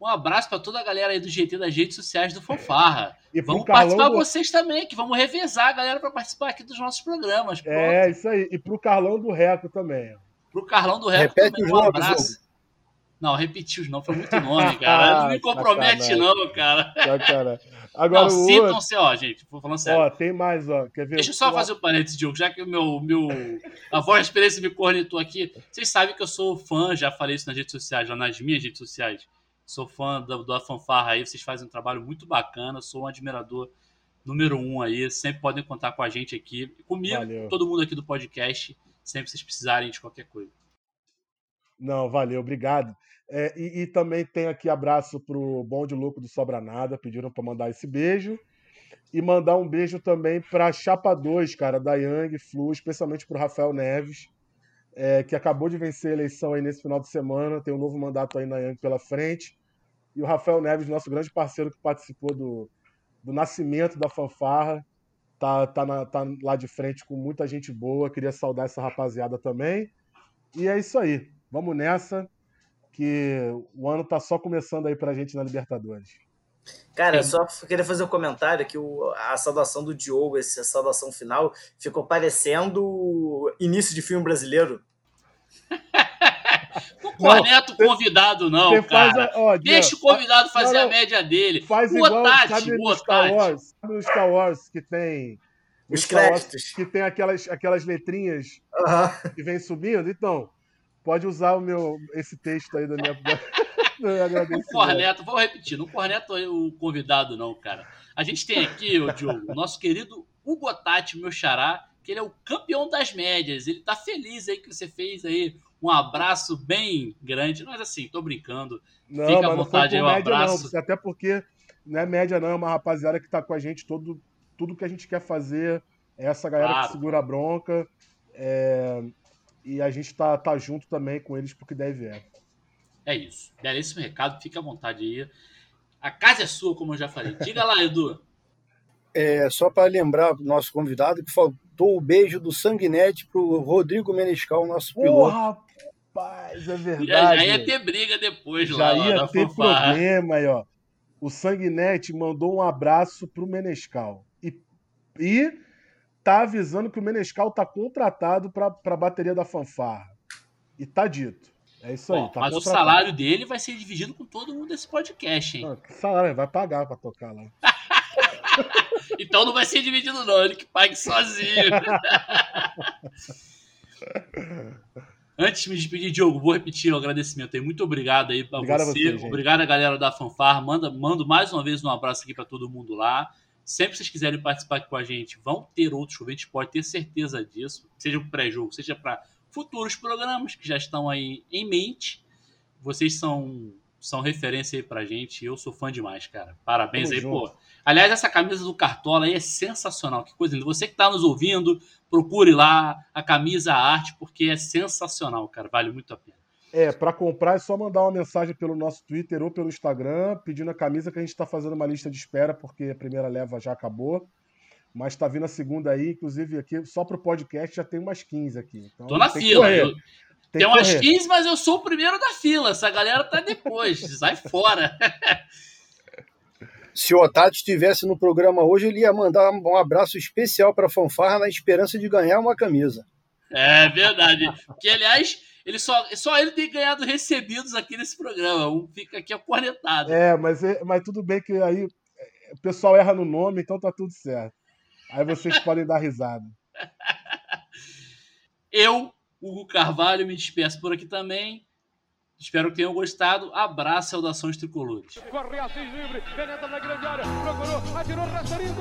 Um 0.00 0.06
abraço 0.06 0.48
para 0.48 0.58
toda 0.58 0.80
a 0.80 0.82
galera 0.82 1.12
aí 1.12 1.20
do 1.20 1.28
GT 1.28 1.58
das 1.58 1.76
redes 1.76 1.94
sociais 1.94 2.34
do 2.34 2.42
Fanfarra. 2.42 3.16
E 3.32 3.40
vamos 3.40 3.64
participar 3.64 4.08
do... 4.08 4.16
vocês 4.16 4.50
também, 4.50 4.84
que 4.84 4.96
vamos 4.96 5.16
revezar 5.16 5.68
a 5.68 5.72
galera 5.72 6.00
para 6.00 6.10
participar 6.10 6.48
aqui 6.48 6.64
dos 6.64 6.76
nossos 6.80 7.02
programas. 7.02 7.60
Pronto. 7.60 7.76
É, 7.76 8.10
isso 8.10 8.28
aí. 8.28 8.48
E 8.50 8.58
pro 8.58 8.78
Carlão 8.78 9.20
do 9.20 9.30
Reco 9.30 9.68
também. 9.68 10.16
Pro 10.50 10.66
Carlão 10.66 10.98
do 10.98 11.08
Reco 11.08 11.34
Repete 11.36 11.56
também, 11.56 11.72
um 11.72 11.78
abraço. 11.78 12.40
Não, 13.22 13.36
repetiu 13.36 13.84
os 13.84 13.88
nomes, 13.88 14.04
foi 14.04 14.16
muito 14.16 14.40
nome, 14.40 14.76
cara. 14.80 15.22
Não 15.22 15.30
me 15.30 15.38
compromete, 15.38 16.12
não, 16.16 16.48
cara. 16.48 16.92
Sacanagem. 16.92 17.70
Agora, 17.94 18.22
não, 18.22 18.30
sintam-se, 18.30 18.96
ó, 18.96 19.14
gente, 19.14 19.46
vou 19.48 19.60
falando 19.60 19.78
sério. 19.78 20.00
Ó, 20.00 20.10
tem 20.10 20.32
mais, 20.32 20.68
ó. 20.68 20.88
Quer 20.88 21.06
ver? 21.06 21.14
Deixa 21.16 21.30
eu 21.30 21.34
só 21.34 21.50
o... 21.50 21.52
fazer 21.52 21.74
um 21.74 21.78
parênteses, 21.78 22.18
Diogo, 22.18 22.36
já 22.36 22.50
que 22.50 22.60
o 22.60 22.66
meu, 22.66 22.98
meu, 22.98 23.28
a 23.92 24.00
voz 24.00 24.18
da 24.18 24.22
experiência 24.22 24.60
me 24.60 24.70
cornetou 24.70 25.20
aqui. 25.20 25.54
Vocês 25.70 25.88
sabem 25.88 26.16
que 26.16 26.22
eu 26.22 26.26
sou 26.26 26.56
fã, 26.56 26.96
já 26.96 27.12
falei 27.12 27.36
isso 27.36 27.46
nas 27.46 27.56
redes 27.56 27.70
sociais, 27.70 28.08
já 28.08 28.16
nas 28.16 28.40
minhas 28.40 28.60
redes 28.60 28.78
sociais. 28.78 29.24
Sou 29.64 29.86
fã 29.86 30.20
da, 30.20 30.38
da 30.38 30.58
fanfarra 30.58 31.12
aí, 31.12 31.24
vocês 31.24 31.44
fazem 31.44 31.68
um 31.68 31.70
trabalho 31.70 32.02
muito 32.02 32.26
bacana, 32.26 32.80
sou 32.80 33.02
um 33.02 33.06
admirador 33.06 33.70
número 34.24 34.58
um 34.58 34.82
aí. 34.82 35.08
Sempre 35.12 35.40
podem 35.40 35.62
contar 35.62 35.92
com 35.92 36.02
a 36.02 36.08
gente 36.08 36.34
aqui, 36.34 36.74
comigo, 36.88 37.18
Valeu. 37.18 37.48
todo 37.48 37.68
mundo 37.68 37.82
aqui 37.82 37.94
do 37.94 38.02
podcast, 38.02 38.76
sempre 39.04 39.30
vocês 39.30 39.44
precisarem 39.44 39.92
de 39.92 40.00
qualquer 40.00 40.24
coisa. 40.24 40.50
Não, 41.82 42.08
valeu, 42.08 42.38
obrigado. 42.40 42.96
É, 43.28 43.52
e, 43.56 43.82
e, 43.82 43.86
também 43.88 44.24
tem 44.24 44.46
aqui 44.46 44.68
abraço 44.68 45.18
pro 45.18 45.64
Bom 45.64 45.84
de 45.84 45.96
Louco 45.96 46.20
do 46.20 46.28
Sobra 46.28 46.60
Nada, 46.60 46.96
pediram 46.96 47.28
para 47.28 47.42
mandar 47.42 47.70
esse 47.70 47.88
beijo. 47.88 48.38
E 49.12 49.20
mandar 49.20 49.56
um 49.56 49.68
beijo 49.68 49.98
também 49.98 50.40
para 50.40 50.72
Chapa 50.72 51.12
2, 51.12 51.56
cara, 51.56 51.80
da 51.80 51.96
Yang 51.96 52.38
Flu, 52.38 52.70
especialmente 52.70 53.26
para 53.26 53.36
o 53.36 53.40
Rafael 53.40 53.72
Neves, 53.72 54.28
é, 54.94 55.24
que 55.24 55.34
acabou 55.34 55.68
de 55.68 55.76
vencer 55.76 56.12
a 56.12 56.14
eleição 56.14 56.54
aí 56.54 56.62
nesse 56.62 56.82
final 56.82 57.00
de 57.00 57.08
semana, 57.08 57.60
tem 57.60 57.74
um 57.74 57.78
novo 57.78 57.98
mandato 57.98 58.38
aí 58.38 58.46
na 58.46 58.58
Yang 58.58 58.78
pela 58.78 58.98
frente. 59.00 59.58
E 60.14 60.22
o 60.22 60.26
Rafael 60.26 60.60
Neves, 60.60 60.88
nosso 60.88 61.10
grande 61.10 61.32
parceiro 61.32 61.70
que 61.70 61.78
participou 61.82 62.32
do, 62.32 62.70
do 63.24 63.32
nascimento 63.32 63.98
da 63.98 64.08
fanfarra, 64.08 64.86
tá, 65.36 65.66
tá, 65.66 65.84
na, 65.84 66.06
tá 66.06 66.24
lá 66.42 66.54
de 66.54 66.68
frente 66.68 67.04
com 67.04 67.16
muita 67.16 67.44
gente 67.44 67.72
boa. 67.72 68.08
Queria 68.08 68.30
saudar 68.30 68.66
essa 68.66 68.80
rapaziada 68.80 69.36
também. 69.36 69.90
E 70.56 70.68
é 70.68 70.78
isso 70.78 70.96
aí. 70.96 71.28
Vamos 71.52 71.76
nessa, 71.76 72.26
que 72.92 73.38
o 73.74 73.90
ano 73.90 74.02
tá 74.02 74.18
só 74.18 74.38
começando 74.38 74.86
aí 74.86 74.96
pra 74.96 75.12
gente 75.12 75.36
na 75.36 75.42
Libertadores. 75.42 76.08
Cara, 76.94 77.18
eu 77.18 77.22
só 77.22 77.44
queria 77.68 77.84
fazer 77.84 78.04
um 78.04 78.08
comentário 78.08 78.64
que 78.64 78.78
o, 78.78 79.12
a 79.16 79.36
saudação 79.36 79.84
do 79.84 79.94
Diogo, 79.94 80.38
essa 80.38 80.64
saudação 80.64 81.12
final, 81.12 81.52
ficou 81.78 82.06
parecendo 82.06 83.54
início 83.60 83.94
de 83.94 84.00
filme 84.00 84.24
brasileiro. 84.24 84.82
O 87.04 87.12
Corneto 87.18 87.76
não, 87.78 87.86
convidado, 87.86 88.50
não, 88.50 88.82
cara. 88.82 89.30
A, 89.34 89.38
ó, 89.38 89.58
Deixa 89.58 89.94
o 89.94 90.00
convidado 90.00 90.48
fazer 90.48 90.72
não, 90.72 90.86
a 90.86 90.88
média 90.88 91.22
dele. 91.22 91.60
Faz 91.60 91.92
o 91.92 91.96
igual, 91.96 92.24
sabe 92.48 92.72
no 92.72 92.96
Star 92.96 93.30
Wars, 93.30 93.74
sabe 93.78 94.02
Star 94.02 94.30
Wars 94.30 94.68
que 94.70 94.80
tem... 94.80 95.38
Os 95.88 96.06
créditos. 96.06 96.72
Que 96.72 96.86
tem 96.86 97.02
aquelas, 97.02 97.46
aquelas 97.48 97.84
letrinhas 97.84 98.62
uh 98.74 98.84
-huh. 98.84 99.34
que 99.34 99.42
vem 99.42 99.58
subindo. 99.58 100.08
Então, 100.08 100.48
pode 101.02 101.26
usar 101.26 101.54
o 101.54 101.60
meu, 101.60 101.98
esse 102.14 102.36
texto 102.36 102.76
aí 102.76 102.86
da 102.86 102.96
minha... 102.96 103.12
o 104.58 104.62
Corneto, 104.72 105.24
vou 105.24 105.38
repetir, 105.38 105.78
não 105.78 105.86
Corneto 105.86 106.36
é 106.36 106.48
o 106.48 106.72
convidado, 106.72 107.36
não, 107.36 107.54
cara. 107.54 107.86
A 108.16 108.22
gente 108.22 108.46
tem 108.46 108.64
aqui, 108.64 108.98
o 108.98 109.12
Diogo, 109.12 109.52
o 109.52 109.54
nosso 109.54 109.78
querido 109.78 110.26
Hugo 110.44 110.72
Tati, 110.74 111.18
meu 111.18 111.30
xará, 111.30 111.86
que 112.02 112.12
ele 112.12 112.20
é 112.20 112.22
o 112.22 112.32
campeão 112.44 112.88
das 112.88 113.12
médias. 113.12 113.66
Ele 113.66 113.80
tá 113.80 113.94
feliz 113.94 114.48
aí 114.48 114.58
que 114.58 114.72
você 114.72 114.88
fez 114.88 115.24
aí 115.24 115.56
um 115.80 115.90
abraço 115.90 116.56
bem 116.56 117.14
grande. 117.22 117.64
Mas 117.64 117.80
assim, 117.80 118.08
tô 118.08 118.20
brincando. 118.20 118.82
Não, 119.08 119.26
Fica 119.26 119.46
à 119.46 119.54
vontade 119.54 119.96
aí, 119.96 120.02
um 120.02 120.06
média, 120.06 120.20
abraço. 120.20 120.70
Não, 120.72 120.80
até 120.80 120.96
porque 120.96 121.42
não 121.84 122.00
é 122.00 122.06
média, 122.06 122.40
não, 122.40 122.48
é 122.48 122.54
uma 122.54 122.70
rapaziada 122.70 123.20
que 123.20 123.28
tá 123.28 123.42
com 123.42 123.54
a 123.54 123.58
gente 123.58 123.86
todo, 123.86 124.20
tudo 124.56 124.76
que 124.76 124.84
a 124.84 124.88
gente 124.88 125.06
quer 125.08 125.20
fazer. 125.20 125.82
É 126.18 126.26
essa 126.26 126.50
galera 126.50 126.72
claro. 126.72 126.86
que 126.86 126.92
segura 126.92 127.18
a 127.18 127.22
bronca. 127.22 127.86
É, 128.34 129.02
e 129.64 129.80
a 129.80 129.90
gente 129.90 130.14
tá, 130.14 130.36
tá 130.36 130.56
junto 130.58 130.86
também 130.88 131.20
com 131.20 131.36
eles 131.36 131.54
porque 131.54 131.74
deve 131.74 132.06
é. 132.06 132.22
É 133.04 133.14
isso. 133.16 133.52
Belíssimo 133.62 134.00
recado, 134.00 134.40
fica 134.40 134.58
à 134.58 134.62
vontade 134.62 135.04
aí. 135.04 135.28
A 136.00 136.10
casa 136.10 136.42
é 136.42 136.46
sua, 136.46 136.74
como 136.74 136.94
eu 136.94 136.98
já 136.98 137.08
falei. 137.08 137.34
Diga 137.40 137.64
lá, 137.64 137.82
Edu. 137.82 138.20
É, 139.14 139.50
só 139.50 139.68
para 139.68 139.90
lembrar 139.90 140.32
o 140.32 140.42
nosso 140.42 140.72
convidado 140.72 141.22
que 141.22 141.30
faltou 141.30 141.98
o 141.98 142.00
beijo 142.00 142.40
do 142.40 142.50
Sanguinete 142.50 143.26
para 143.26 143.42
o 143.42 143.58
Rodrigo 143.58 144.10
Menescal, 144.10 144.66
nosso 144.66 144.94
piloto. 144.94 145.36
rapaz, 145.36 146.66
é 146.66 146.76
verdade. 146.76 147.06
Já, 147.06 147.36
já, 147.36 147.44
ia 147.44 147.62
ter 147.62 147.78
briga 147.80 148.16
depois 148.16 148.70
já 148.70 148.76
lá. 148.76 148.96
Já 148.96 149.10
ia 149.10 149.28
ter 149.28 149.46
fanfarra. 149.50 149.92
problema 149.92 150.36
aí, 150.36 150.46
ó. 150.46 150.64
O 151.20 151.28
Sanguinete 151.28 152.10
mandou 152.10 152.54
um 152.54 152.62
abraço 152.62 153.28
pro 153.28 153.46
Menescal. 153.46 154.24
E, 154.42 154.58
e 155.20 155.52
tá 156.22 156.42
avisando 156.42 156.90
que 156.90 156.98
o 156.98 157.02
Menescal 157.02 157.50
tá 157.50 157.66
contratado 157.66 158.50
para 158.50 158.74
a 158.84 158.96
bateria 158.96 159.34
da 159.34 159.44
fanfarra. 159.44 160.10
E 160.78 160.86
tá 160.86 161.06
dito. 161.06 161.52
É 161.82 161.94
isso 161.94 162.14
aí. 162.14 162.20
tá 162.30 162.40
mas 162.40 162.54
contratado. 162.54 162.56
o 162.56 162.60
salário 162.60 163.12
dele 163.12 163.44
vai 163.44 163.58
ser 163.58 163.76
dividido 163.76 164.14
com 164.14 164.24
todo 164.24 164.54
mundo 164.54 164.68
desse 164.68 164.86
podcast, 164.86 165.58
hein? 165.58 165.64
Não, 165.64 165.76
que 165.76 165.92
salário? 165.92 166.34
Vai 166.34 166.46
pagar 166.46 166.86
para 166.86 166.96
tocar 166.96 167.32
lá. 167.32 167.42
então 169.18 169.44
não 169.44 169.52
vai 169.52 169.66
ser 169.66 169.82
dividido, 169.82 170.24
não. 170.24 170.44
Ele 170.44 170.54
que 170.54 170.64
pague 170.64 170.94
sozinho. 170.94 171.48
Antes 175.36 175.62
de 175.62 175.70
me 175.70 175.76
despedir, 175.76 176.12
Diogo, 176.12 176.38
vou 176.38 176.52
repetir 176.52 176.92
o 176.92 176.96
agradecimento 176.96 177.56
aí. 177.56 177.60
Muito 177.60 177.82
obrigado 177.82 178.30
aí 178.30 178.44
pra 178.44 178.58
obrigado 178.58 178.84
você. 178.84 179.08
A 179.08 179.18
você 179.18 179.26
obrigado 179.26 179.62
a 179.62 179.66
galera 179.66 179.98
da 179.98 180.12
Fanfar. 180.12 180.64
Manda, 180.64 180.88
mando 180.88 181.26
mais 181.26 181.52
uma 181.52 181.64
vez 181.64 181.82
um 181.82 181.88
abraço 181.88 182.22
aqui 182.22 182.32
para 182.32 182.44
todo 182.44 182.70
mundo 182.70 182.94
lá. 182.94 183.28
Sempre 183.64 183.92
que 183.92 183.98
vocês 183.98 184.08
quiserem 184.08 184.40
participar 184.40 184.76
aqui 184.76 184.88
com 184.88 184.96
a 184.96 185.04
gente, 185.04 185.38
vão 185.44 185.68
ter 185.74 185.94
outros 185.94 186.18
convites, 186.18 186.44
pode 186.44 186.70
ter 186.70 186.82
certeza 186.82 187.44
disso. 187.44 187.88
Seja 187.98 188.18
para 188.20 188.30
pré-jogo, 188.30 188.72
seja 188.72 188.94
para 188.94 189.22
futuros 189.50 189.94
programas 189.94 190.54
que 190.54 190.66
já 190.66 190.76
estão 190.76 191.08
aí 191.08 191.44
em 191.50 191.68
mente. 191.68 192.24
Vocês 192.80 193.18
são, 193.18 193.72
são 194.00 194.20
referência 194.20 194.78
aí 194.78 194.82
pra 194.82 195.04
gente. 195.04 195.44
Eu 195.44 195.56
sou 195.56 195.72
fã 195.72 195.92
demais, 195.92 196.26
cara. 196.26 196.58
Parabéns 196.64 197.08
Tamo 197.10 197.14
aí, 197.14 197.20
junto. 197.20 197.50
pô. 197.50 197.56
Aliás, 197.84 198.10
essa 198.10 198.28
camisa 198.28 198.64
do 198.64 198.74
Cartola 198.74 199.26
aí 199.26 199.34
é 199.34 199.40
sensacional. 199.40 200.24
Que 200.24 200.34
coisa 200.34 200.54
linda. 200.54 200.66
Você 200.66 200.86
que 200.86 200.94
está 200.94 201.10
nos 201.10 201.22
ouvindo, 201.22 201.80
procure 202.10 202.52
lá 202.52 203.06
a 203.14 203.22
camisa, 203.22 203.74
a 203.74 203.78
arte, 203.78 204.16
porque 204.18 204.46
é 204.46 204.56
sensacional, 204.56 205.48
cara. 205.48 205.68
Vale 205.70 205.92
muito 205.92 206.12
a 206.12 206.16
pena. 206.16 206.41
É, 206.72 206.90
para 206.90 207.12
comprar 207.12 207.56
é 207.56 207.58
só 207.58 207.76
mandar 207.76 208.02
uma 208.02 208.12
mensagem 208.12 208.54
pelo 208.54 208.74
nosso 208.74 209.04
Twitter 209.06 209.42
ou 209.42 209.50
pelo 209.50 209.68
Instagram, 209.68 210.38
pedindo 210.44 210.70
a 210.70 210.74
camisa 210.74 211.12
que 211.12 211.18
a 211.18 211.22
gente 211.22 211.28
está 211.28 211.44
fazendo 211.44 211.74
uma 211.74 211.86
lista 211.86 212.10
de 212.10 212.16
espera, 212.16 212.54
porque 212.54 212.84
a 212.84 212.94
primeira 212.94 213.28
leva 213.28 213.60
já 213.60 213.72
acabou. 213.72 214.26
Mas 214.94 215.14
tá 215.14 215.28
vindo 215.28 215.44
a 215.44 215.48
segunda 215.48 215.90
aí, 215.90 216.10
inclusive 216.10 216.58
aqui, 216.58 216.84
só 216.86 217.04
pro 217.04 217.18
podcast 217.18 217.76
já 217.76 217.84
tem 217.84 218.00
umas 218.00 218.22
15 218.22 218.58
aqui. 218.58 218.90
Então, 218.94 219.06
Tô 219.06 219.18
na 219.18 219.28
fila. 219.28 219.70
Eu, 219.70 219.92
tem, 220.50 220.60
tem 220.60 220.66
umas 220.66 220.94
15, 220.94 221.28
mas 221.28 221.46
eu 221.46 221.56
sou 221.56 221.76
o 221.76 221.82
primeiro 221.82 222.18
da 222.18 222.30
fila. 222.40 222.70
Essa 222.70 222.90
galera 222.90 223.24
tá 223.24 223.40
depois. 223.40 224.00
sai 224.18 224.36
fora. 224.36 224.96
Se 226.94 227.14
o 227.14 227.22
Otávio 227.22 227.52
estivesse 227.52 228.06
no 228.06 228.18
programa 228.18 228.62
hoje, 228.62 228.86
ele 228.86 229.00
ia 229.00 229.12
mandar 229.12 229.50
um 229.50 229.76
abraço 229.76 230.18
especial 230.18 230.74
para 230.74 230.86
a 230.86 230.90
Fanfarra 230.90 231.38
na 231.38 231.48
esperança 231.48 231.98
de 231.98 232.06
ganhar 232.06 232.38
uma 232.38 232.54
camisa. 232.54 233.06
É 233.50 233.88
verdade. 233.88 234.44
Que, 234.78 234.90
aliás, 234.90 235.40
ele 235.64 235.78
só, 235.78 236.04
só 236.14 236.38
ele 236.38 236.52
tem 236.52 236.70
ganhado 236.70 237.04
recebidos 237.04 237.74
aqui 237.74 237.96
nesse 237.96 238.16
programa. 238.16 238.68
Um 238.68 238.88
fica 238.88 239.18
aqui 239.18 239.32
acornetado. 239.32 240.12
É, 240.12 240.36
mas, 240.36 240.62
é, 240.64 240.82
mas 240.84 241.02
tudo 241.02 241.22
bem 241.22 241.40
que 241.40 241.52
aí 241.62 241.84
o 241.84 242.60
pessoal 242.60 242.96
erra 242.96 243.14
no 243.14 243.24
nome, 243.24 243.62
então 243.62 243.78
tá 243.78 243.92
tudo 243.92 244.12
certo. 244.12 244.54
Aí 245.10 245.24
vocês 245.24 245.58
podem 245.60 245.86
dar 245.86 245.98
risada. 245.98 246.44
Eu, 248.70 249.12
Hugo 249.40 249.66
Carvalho, 249.66 250.26
me 250.26 250.34
despeço 250.34 250.80
por 250.80 250.92
aqui 250.92 251.06
também. 251.06 251.66
Espero 252.38 252.70
que 252.70 252.76
tenham 252.76 252.92
gostado. 252.92 253.54
Abraço 253.54 254.10
saudações 254.10 254.56
tricolores. 254.56 255.14
Corre 255.30 255.60
Assis 255.60 255.76
livre, 255.76 256.20
penetra 256.34 256.66
na 256.66 256.80
grande 256.80 257.06
área, 257.06 257.24
procurou, 257.24 257.96
atirou, 257.96 258.24
rastreiro, 258.24 258.74